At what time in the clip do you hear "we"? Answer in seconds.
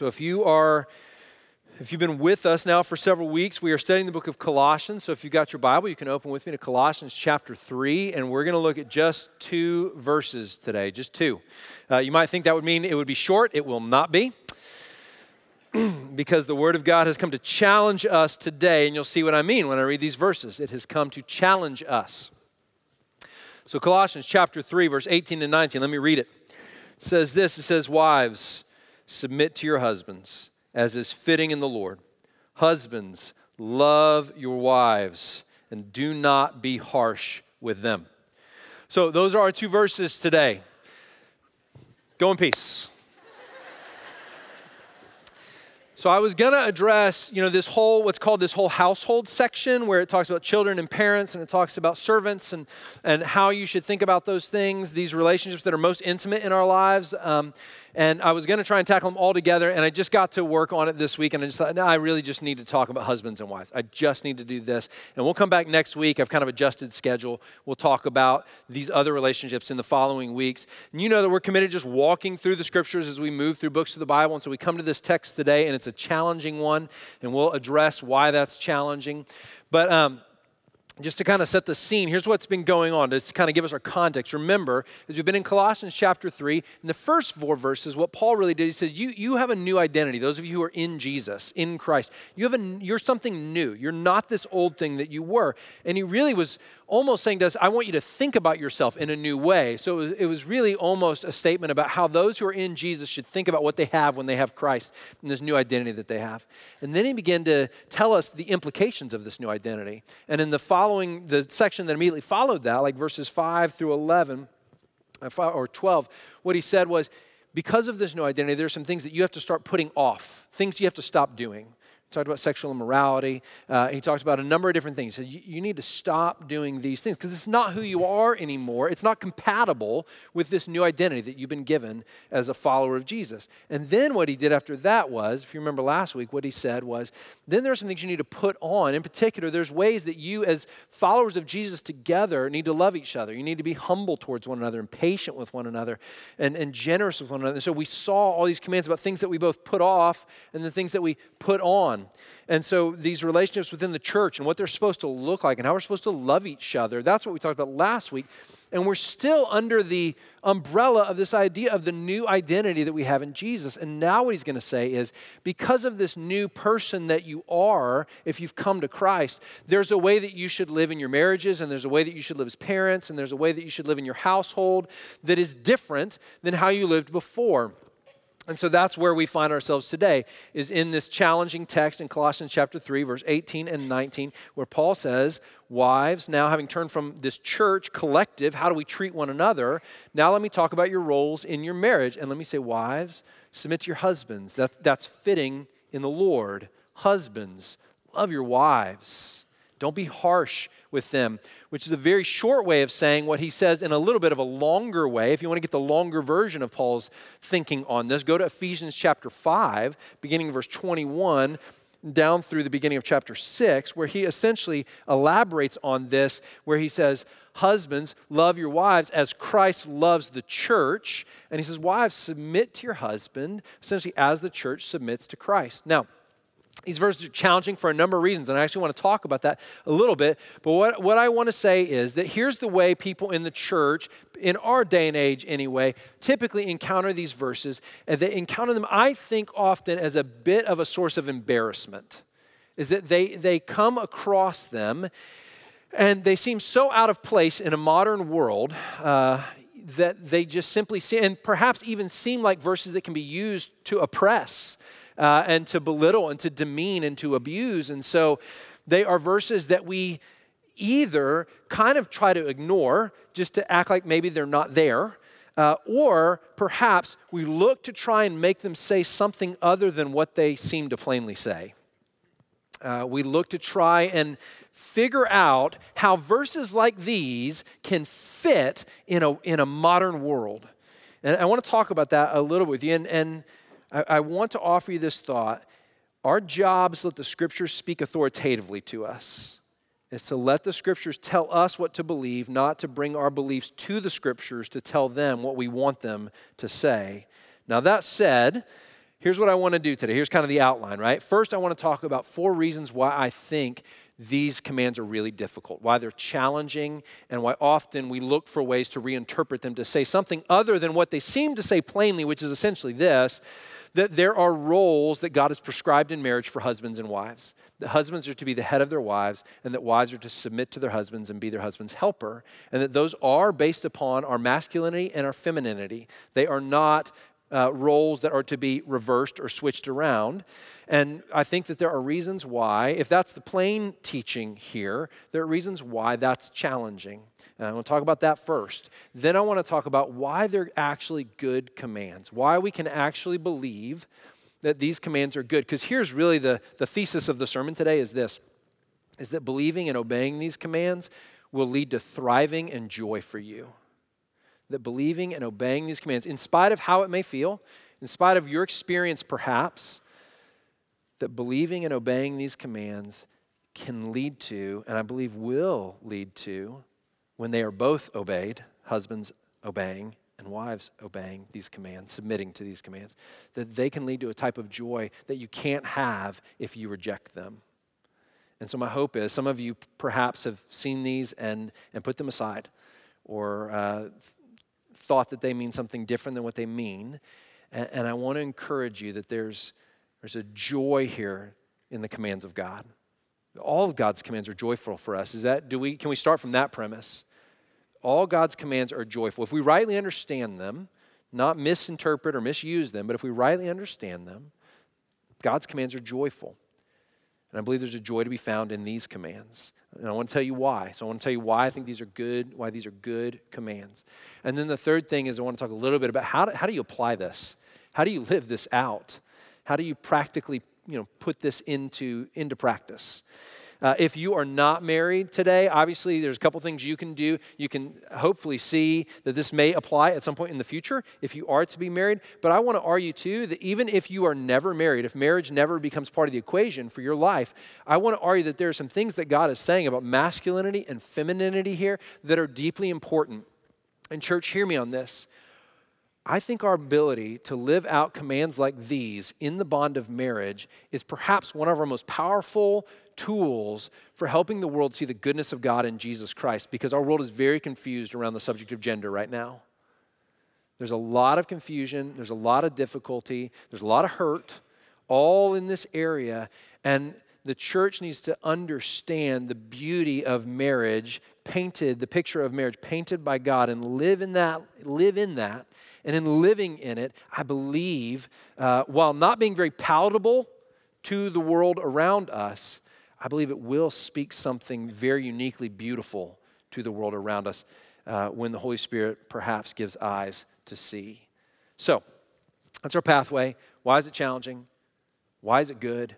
3.60-3.70, 73.20-73.30, 74.50-74.56, 147.72-147.84, 149.28-149.38, 151.02-151.16, 157.32-157.38, 162.92-163.04, 179.14-179.26, 188.74-188.84, 259.84-260.18, 267.30-267.44, 273.06-273.22, 295.56-295.68, 308.08-308.18, 342.56-342.70, 395.78-395.96, 396.10-396.16, 399.52-399.60, 403.22-403.30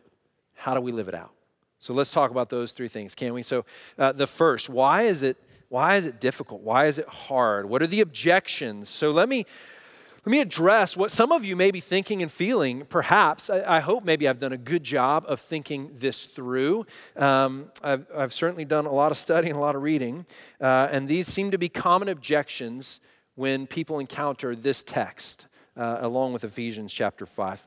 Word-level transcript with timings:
How 0.55 0.75
do 0.75 0.81
we 0.81 0.93
live 0.93 1.09
it 1.09 1.15
out? 1.15 1.33
So 1.79 1.95
let's 1.95 2.13
talk 2.13 2.31
about 2.31 2.49
those 2.49 2.71
three 2.71 2.87
things, 2.87 3.15
can 3.15 3.35
we? 3.35 3.43
So 3.43 3.65
uh, 3.99 4.13
the 4.13 4.29
first, 4.29 4.69
why 4.69 5.03
is 5.03 5.23
it 5.23 5.37
why 5.69 5.97
is 5.97 6.07
it 6.07 6.21
difficult? 6.21 6.61
Why 6.61 6.85
is 6.85 6.99
it 6.99 7.09
hard? 7.09 7.67
What 7.67 7.81
are 7.81 7.87
the 7.87 8.03
objections? 8.03 8.91
So 8.91 9.11
let 9.11 9.27
me 9.27 9.47
let 10.25 10.31
me 10.31 10.41
address 10.41 10.97
what 10.97 11.11
some 11.11 11.33
of 11.33 11.45
you 11.45 11.57
may 11.57 11.73
be 11.73 11.81
thinking 11.81 12.23
and 12.23 12.31
feeling. 12.31 12.85
Perhaps, 12.85 13.51
I, 13.51 13.79
I 13.79 13.81
hope 13.81 14.05
maybe 14.05 14.29
I've 14.29 14.39
done 14.39 14.53
a 14.53 14.59
good 14.59 14.85
job 14.85 15.25
of 15.27 15.41
thinking 15.41 15.91
this 15.94 16.27
through. 16.27 16.87
Um, 17.17 17.73
I've, 17.82 18.06
I've, 18.15 18.32
certainly 18.32 18.65
done 18.65 18.87
a 18.87 18.93
lot 18.93 19.11
of 19.11 19.19
studying, 19.19 19.55
a 19.55 19.61
lot 19.61 19.75
of 19.75 19.82
reading, 19.82 20.25
uh, 20.61 20.87
and 20.93 21.08
these 21.08 21.27
seem 21.27 21.51
to 21.51 21.58
be 21.58 21.69
common 21.69 22.08
objections 22.08 23.01
when 23.35 23.67
people 23.67 23.99
encounter 23.99 24.55
this 24.55 24.85
text, 24.85 25.49
uh, 25.77 25.96
along 26.01 26.35
with 26.35 26.44
Ephesians 26.44 26.93
chapter 26.93 27.27
5. 27.27 27.67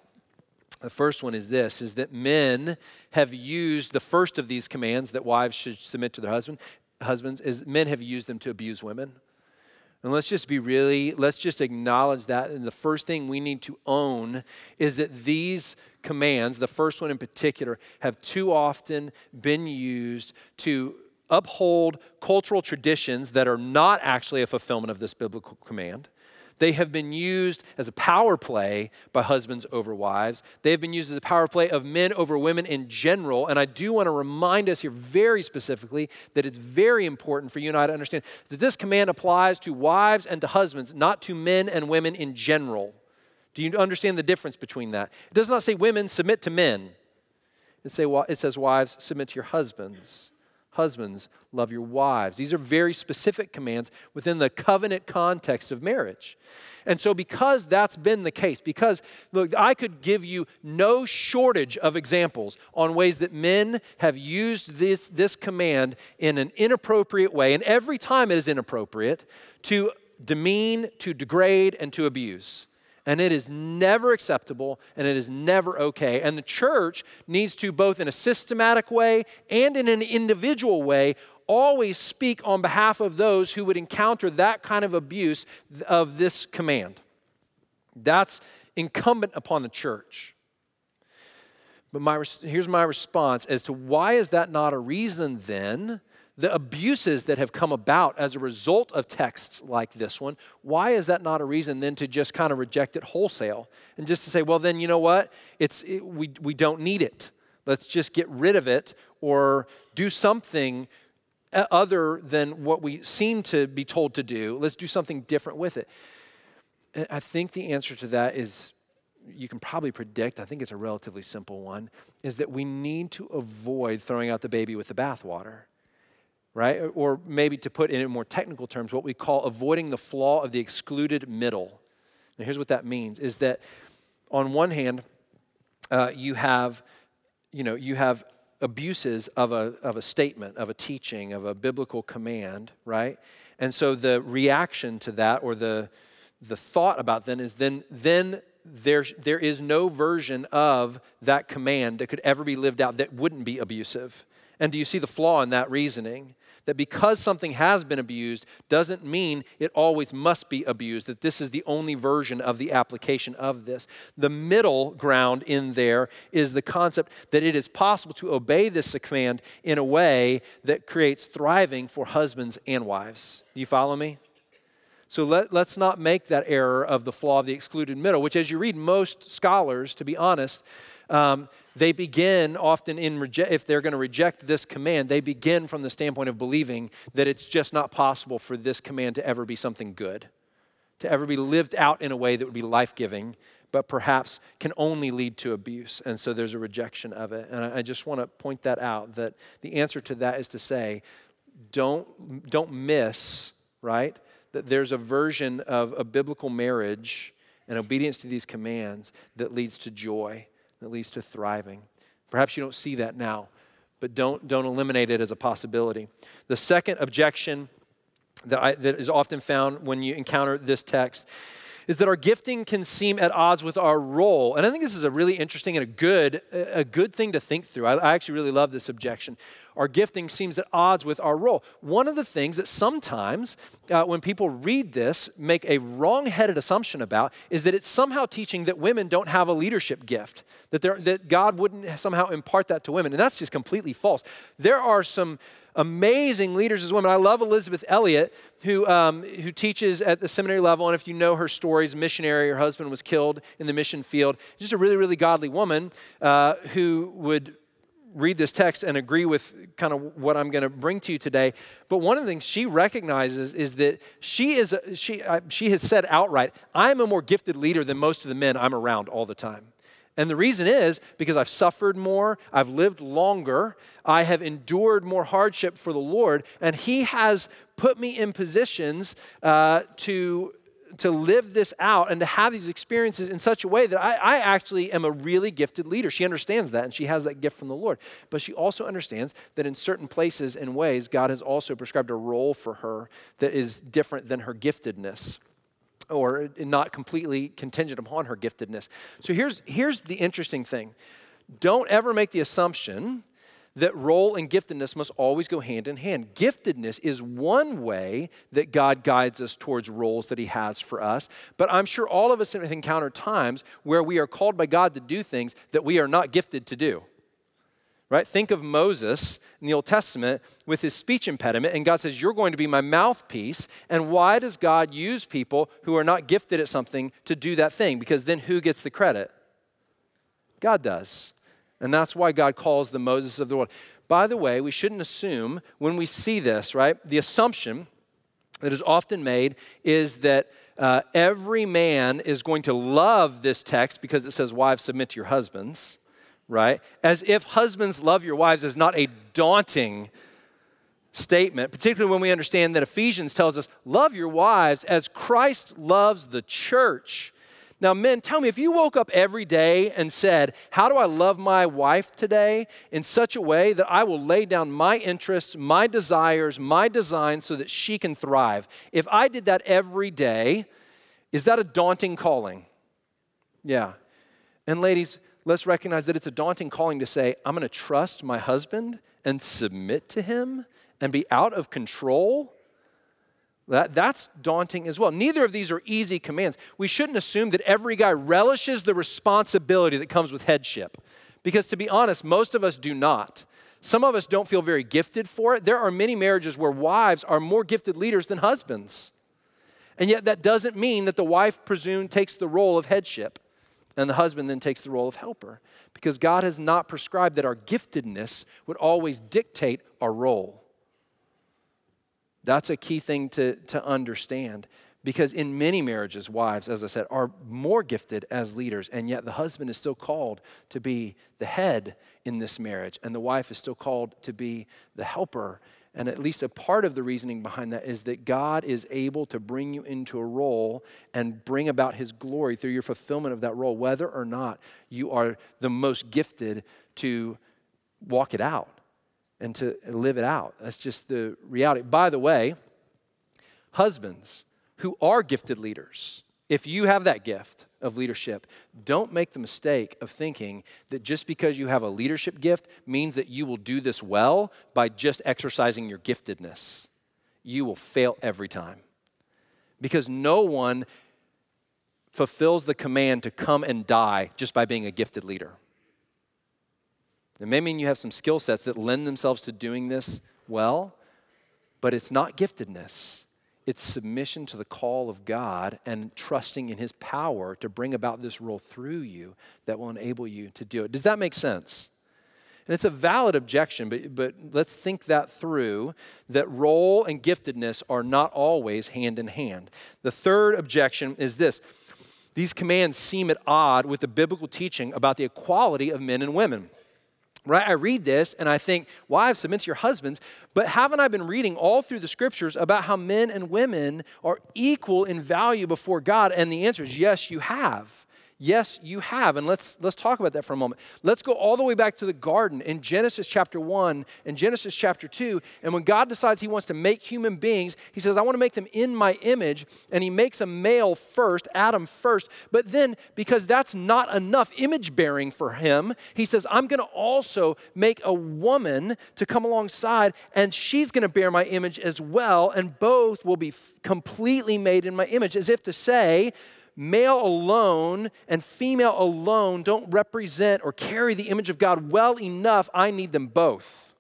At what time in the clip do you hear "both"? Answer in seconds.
77.71-78.00, 532.79-533.24, 543.27-543.96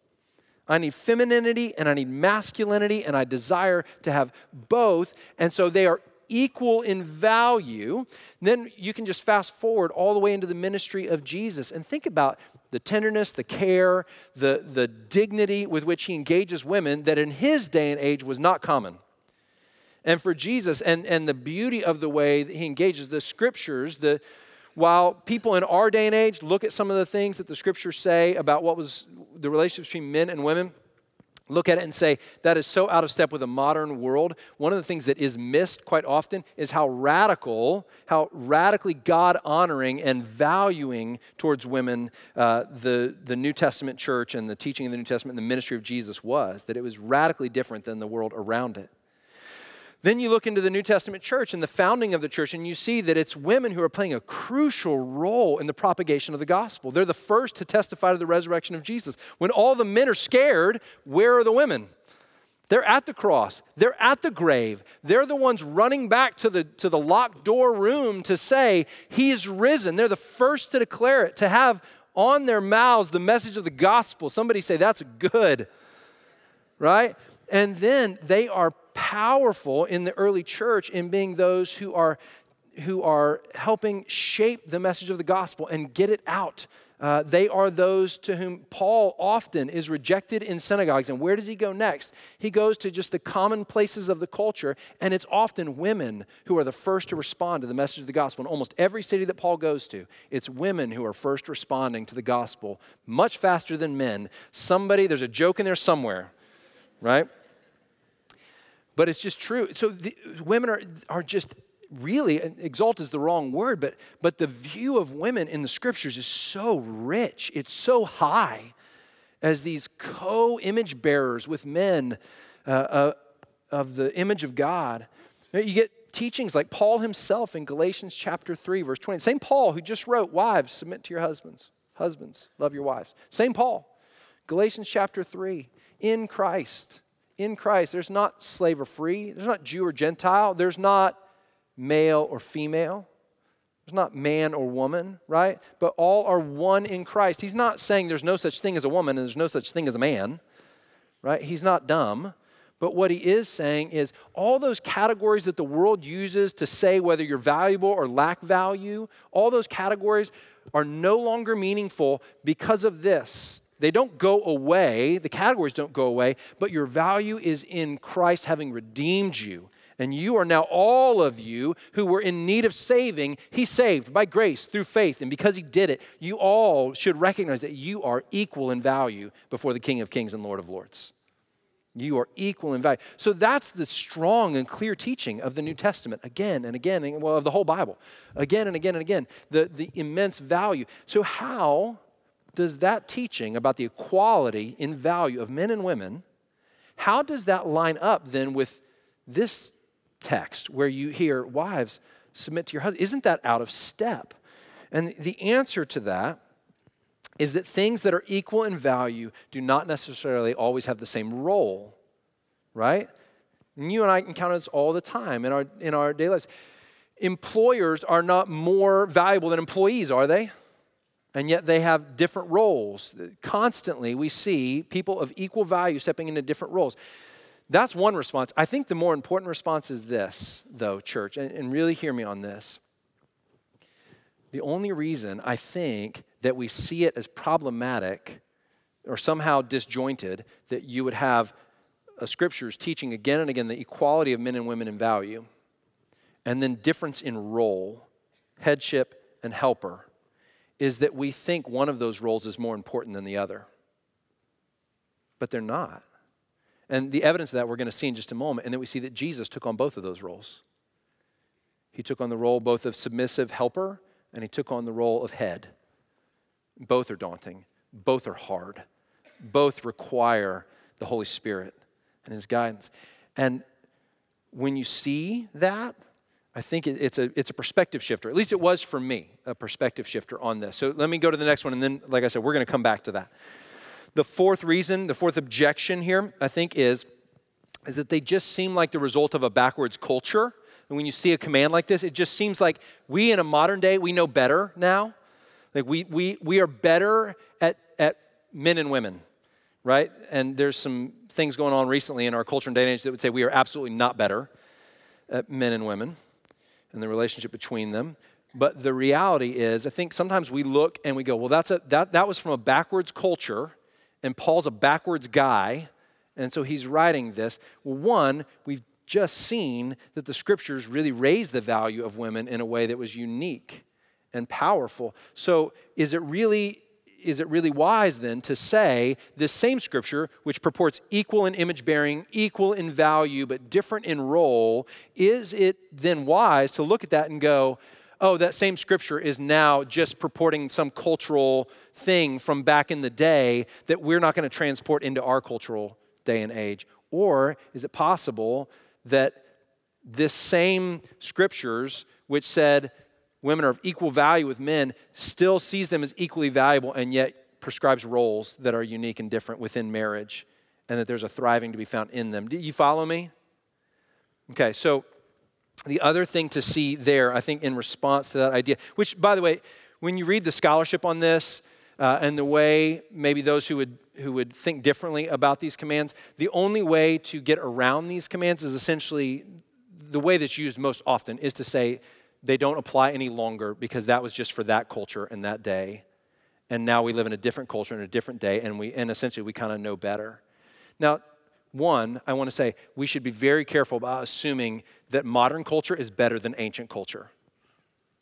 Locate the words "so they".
5.53-5.85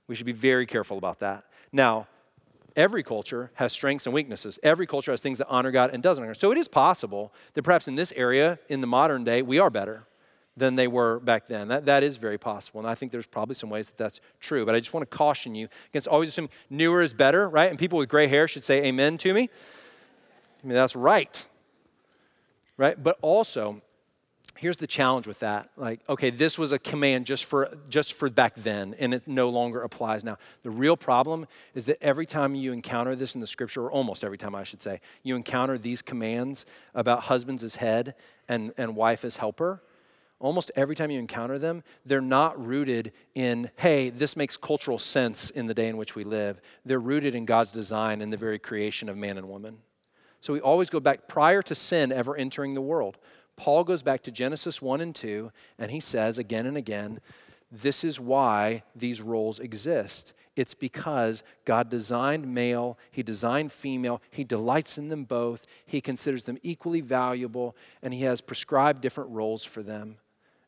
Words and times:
We 0.08 0.16
should 0.16 0.26
be 0.26 0.34
very 0.34 0.66
careful 0.66 0.98
about 0.98 1.20
that. 1.20 1.46
Now, 1.72 2.08
every 2.76 3.04
culture 3.04 3.52
has 3.56 3.72
strengths 3.72 4.06
and 4.06 4.14
weaknesses. 4.14 4.60
Every 4.64 4.88
culture 4.88 5.12
has 5.12 5.22
things 5.22 5.38
that 5.38 5.48
honor 5.48 5.72
God 5.72 5.92
and 5.94 6.04
doesn't 6.04 6.24
honor. 6.24 6.34
So 6.34 6.52
it 6.52 6.58
is 6.58 6.68
possible 6.68 7.32
that 7.54 7.64
perhaps 7.64 7.88
in 7.88 7.96
this 7.96 8.12
area, 8.16 8.60
in 8.68 8.82
the 8.82 8.88
modern 8.88 9.24
day, 9.24 9.42
we 9.42 9.60
are 9.60 9.70
better 9.70 10.08
than 10.56 10.76
they 10.76 10.88
were 10.88 11.20
back 11.20 11.48
then. 11.48 11.68
That, 11.68 11.86
that 11.86 12.04
is 12.04 12.18
very 12.18 12.38
possible. 12.38 12.80
And 12.80 12.88
I 12.88 12.96
think 12.96 13.12
there's 13.12 13.26
probably 13.26 13.56
some 13.56 13.70
ways 13.70 13.88
that 13.88 13.98
that's 13.98 14.20
true. 14.40 14.66
But 14.66 14.76
I 14.76 14.80
just 14.80 14.94
want 14.94 15.10
to 15.10 15.18
caution 15.18 15.56
you 15.56 15.68
against 15.90 16.08
always 16.08 16.30
assuming 16.30 16.52
newer 16.70 17.02
is 17.02 17.14
better, 17.14 17.50
right? 17.50 17.70
And 17.70 17.80
people 17.80 17.98
with 17.98 18.10
gray 18.10 18.28
hair 18.28 18.48
should 18.48 18.64
say 18.64 18.84
amen 18.86 19.18
to 19.20 19.34
me. 19.34 19.50
I 20.64 20.68
mean, 20.68 20.76
that's 20.76 20.96
right. 20.96 21.46
Right? 22.78 23.02
But 23.02 23.18
also, 23.22 23.82
here's 24.56 24.78
the 24.78 24.88
challenge 24.88 25.28
with 25.28 25.40
that 25.40 25.70
like 25.76 26.00
okay 26.08 26.30
this 26.30 26.58
was 26.58 26.72
a 26.72 26.80
command 26.80 27.26
just 27.26 27.44
for 27.44 27.76
just 27.90 28.14
for 28.14 28.30
back 28.30 28.54
then 28.56 28.96
and 29.00 29.14
it 29.14 29.28
no 29.28 29.50
longer 29.50 29.82
applies 29.82 30.24
now 30.24 30.38
the 30.62 30.70
real 30.70 30.96
problem 30.96 31.46
is 31.74 31.86
that 31.86 31.98
every 32.02 32.26
time 32.26 32.56
you 32.56 32.72
encounter 32.72 33.16
this 33.16 33.36
in 33.36 33.42
the 33.42 33.48
scripture 33.48 33.84
or 33.84 33.92
almost 33.92 34.24
every 34.24 34.38
time 34.38 34.54
i 34.56 34.64
should 34.64 34.82
say 34.82 35.02
you 35.24 35.36
encounter 35.36 35.78
these 35.78 36.02
commands 36.02 36.66
about 36.94 37.24
husbands 37.24 37.64
as 37.64 37.76
head 37.76 38.16
and, 38.48 38.72
and 38.78 38.96
wife 38.96 39.26
as 39.26 39.38
helper 39.38 39.82
almost 40.44 40.72
every 40.76 40.96
time 40.96 41.10
you 41.10 41.20
encounter 41.20 41.58
them 41.58 41.84
they're 42.06 42.22
not 42.22 42.64
rooted 42.64 43.12
in 43.34 43.70
hey 43.78 44.10
this 44.10 44.36
makes 44.36 44.58
cultural 44.58 44.98
sense 44.98 45.50
in 45.50 45.68
the 45.68 45.74
day 45.74 45.88
in 45.88 45.98
which 45.98 46.16
we 46.16 46.24
live 46.24 46.62
they're 46.86 47.00
rooted 47.00 47.34
in 47.34 47.46
god's 47.46 47.72
design 47.72 48.22
and 48.22 48.32
the 48.32 48.38
very 48.38 48.60
creation 48.60 49.10
of 49.10 49.18
man 49.18 49.38
and 49.38 49.50
woman 49.50 49.78
so 50.42 50.54
we 50.54 50.60
always 50.60 50.90
go 50.90 51.00
back 51.00 51.28
prior 51.28 51.62
to 51.62 51.74
sin 51.74 52.12
ever 52.12 52.36
entering 52.36 52.74
the 52.74 52.82
world 52.82 53.18
Paul 53.56 53.84
goes 53.84 54.02
back 54.02 54.24
to 54.24 54.32
Genesis 54.32 54.82
1 54.82 55.02
and 55.02 55.14
2, 55.14 55.52
and 55.78 55.92
he 55.92 56.00
says 56.00 56.38
again 56.38 56.66
and 56.66 56.76
again, 56.76 57.20
this 57.72 58.04
is 58.04 58.20
why 58.20 58.84
these 58.96 59.22
roles 59.22 59.60
exist. 59.60 60.34
It's 60.56 60.76
because 60.76 61.44
God 61.66 61.90
designed 61.90 62.54
male, 62.54 63.00
He 63.10 63.24
designed 63.24 63.72
female, 63.72 64.22
He 64.30 64.44
delights 64.44 65.00
in 65.00 65.10
them 65.10 65.24
both, 65.24 65.66
He 65.86 66.00
considers 66.00 66.44
them 66.44 66.60
equally 66.62 67.02
valuable, 67.02 67.76
and 68.04 68.14
He 68.14 68.22
has 68.22 68.42
prescribed 68.42 69.02
different 69.02 69.32
roles 69.32 69.64
for 69.64 69.82
them. 69.82 70.18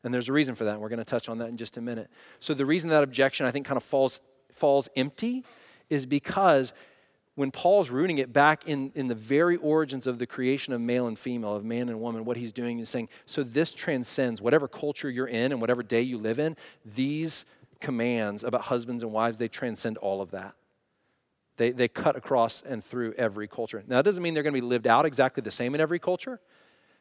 And 0.06 0.14
there's 0.14 0.28
a 0.28 0.32
reason 0.32 0.54
for 0.54 0.62
that, 0.62 0.74
and 0.74 0.80
we're 0.80 0.88
going 0.88 1.00
to 1.00 1.04
touch 1.04 1.28
on 1.28 1.38
that 1.38 1.48
in 1.48 1.56
just 1.56 1.76
a 1.76 1.80
minute. 1.80 2.08
So, 2.38 2.54
the 2.54 2.64
reason 2.64 2.90
that 2.90 3.02
objection 3.02 3.44
I 3.44 3.50
think 3.50 3.66
kind 3.66 3.76
of 3.76 3.82
falls, 3.82 4.20
falls 4.52 4.88
empty 4.94 5.44
is 5.90 6.06
because 6.06 6.72
when 7.34 7.50
Paul's 7.50 7.90
rooting 7.90 8.18
it 8.18 8.32
back 8.32 8.68
in, 8.68 8.92
in 8.94 9.08
the 9.08 9.16
very 9.16 9.56
origins 9.56 10.06
of 10.06 10.20
the 10.20 10.26
creation 10.26 10.72
of 10.72 10.80
male 10.80 11.08
and 11.08 11.18
female, 11.18 11.56
of 11.56 11.64
man 11.64 11.88
and 11.88 12.00
woman, 12.00 12.24
what 12.24 12.36
he's 12.36 12.52
doing 12.52 12.78
is 12.78 12.88
saying, 12.88 13.08
so 13.26 13.42
this 13.42 13.72
transcends 13.72 14.40
whatever 14.40 14.68
culture 14.68 15.10
you're 15.10 15.26
in 15.26 15.50
and 15.50 15.60
whatever 15.60 15.82
day 15.82 16.02
you 16.02 16.18
live 16.18 16.38
in, 16.38 16.56
these 16.84 17.44
commands 17.80 18.44
about 18.44 18.62
husbands 18.62 19.02
and 19.02 19.10
wives, 19.10 19.38
they 19.38 19.48
transcend 19.48 19.98
all 19.98 20.22
of 20.22 20.30
that. 20.30 20.54
They, 21.56 21.72
they 21.72 21.88
cut 21.88 22.14
across 22.14 22.62
and 22.62 22.84
through 22.84 23.14
every 23.14 23.48
culture. 23.48 23.82
Now, 23.88 23.96
that 23.96 24.04
doesn't 24.04 24.22
mean 24.22 24.34
they're 24.34 24.44
going 24.44 24.54
to 24.54 24.60
be 24.60 24.66
lived 24.66 24.86
out 24.86 25.04
exactly 25.04 25.40
the 25.40 25.50
same 25.50 25.74
in 25.74 25.80
every 25.80 25.98
culture. 25.98 26.38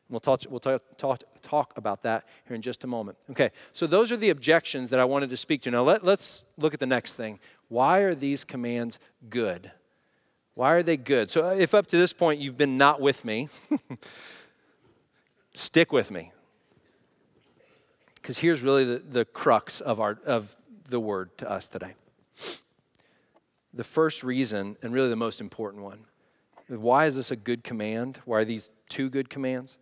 We'll, 0.09 0.19
talk, 0.19 0.41
we'll 0.49 0.59
talk, 0.59 0.83
talk, 0.97 1.23
talk 1.41 1.73
about 1.77 2.03
that 2.03 2.25
here 2.47 2.55
in 2.55 2.61
just 2.61 2.83
a 2.83 2.87
moment. 2.87 3.17
Okay, 3.31 3.49
so 3.73 3.87
those 3.87 4.11
are 4.11 4.17
the 4.17 4.29
objections 4.29 4.91
that 4.91 4.99
I 4.99 5.05
wanted 5.05 5.31
to 5.31 5.37
speak 5.37 5.61
to. 5.63 5.71
Now, 5.71 5.83
let, 5.83 6.05
let's 6.05 6.43
look 6.57 6.73
at 6.73 6.79
the 6.79 6.85
next 6.85 7.15
thing. 7.15 7.39
Why 7.69 7.99
are 7.99 8.13
these 8.13 8.43
commands 8.43 8.99
good? 9.29 9.71
Why 10.53 10.73
are 10.73 10.83
they 10.83 10.97
good? 10.97 11.29
So, 11.31 11.49
if 11.49 11.73
up 11.73 11.87
to 11.87 11.97
this 11.97 12.13
point 12.13 12.39
you've 12.39 12.57
been 12.57 12.77
not 12.77 13.01
with 13.01 13.25
me, 13.25 13.49
stick 15.55 15.91
with 15.91 16.11
me. 16.11 16.31
Because 18.15 18.39
here's 18.39 18.61
really 18.61 18.85
the, 18.85 18.99
the 18.99 19.25
crux 19.25 19.81
of, 19.81 19.99
our, 19.99 20.19
of 20.25 20.55
the 20.87 20.99
word 20.99 21.37
to 21.39 21.49
us 21.49 21.67
today. 21.67 21.95
The 23.73 23.83
first 23.83 24.23
reason, 24.23 24.77
and 24.81 24.93
really 24.93 25.09
the 25.09 25.15
most 25.15 25.41
important 25.41 25.83
one, 25.83 26.05
why 26.67 27.05
is 27.05 27.15
this 27.15 27.31
a 27.31 27.35
good 27.35 27.63
command? 27.63 28.19
Why 28.25 28.39
are 28.39 28.45
these 28.45 28.69
two 28.87 29.09
good 29.09 29.29
commands? 29.29 29.77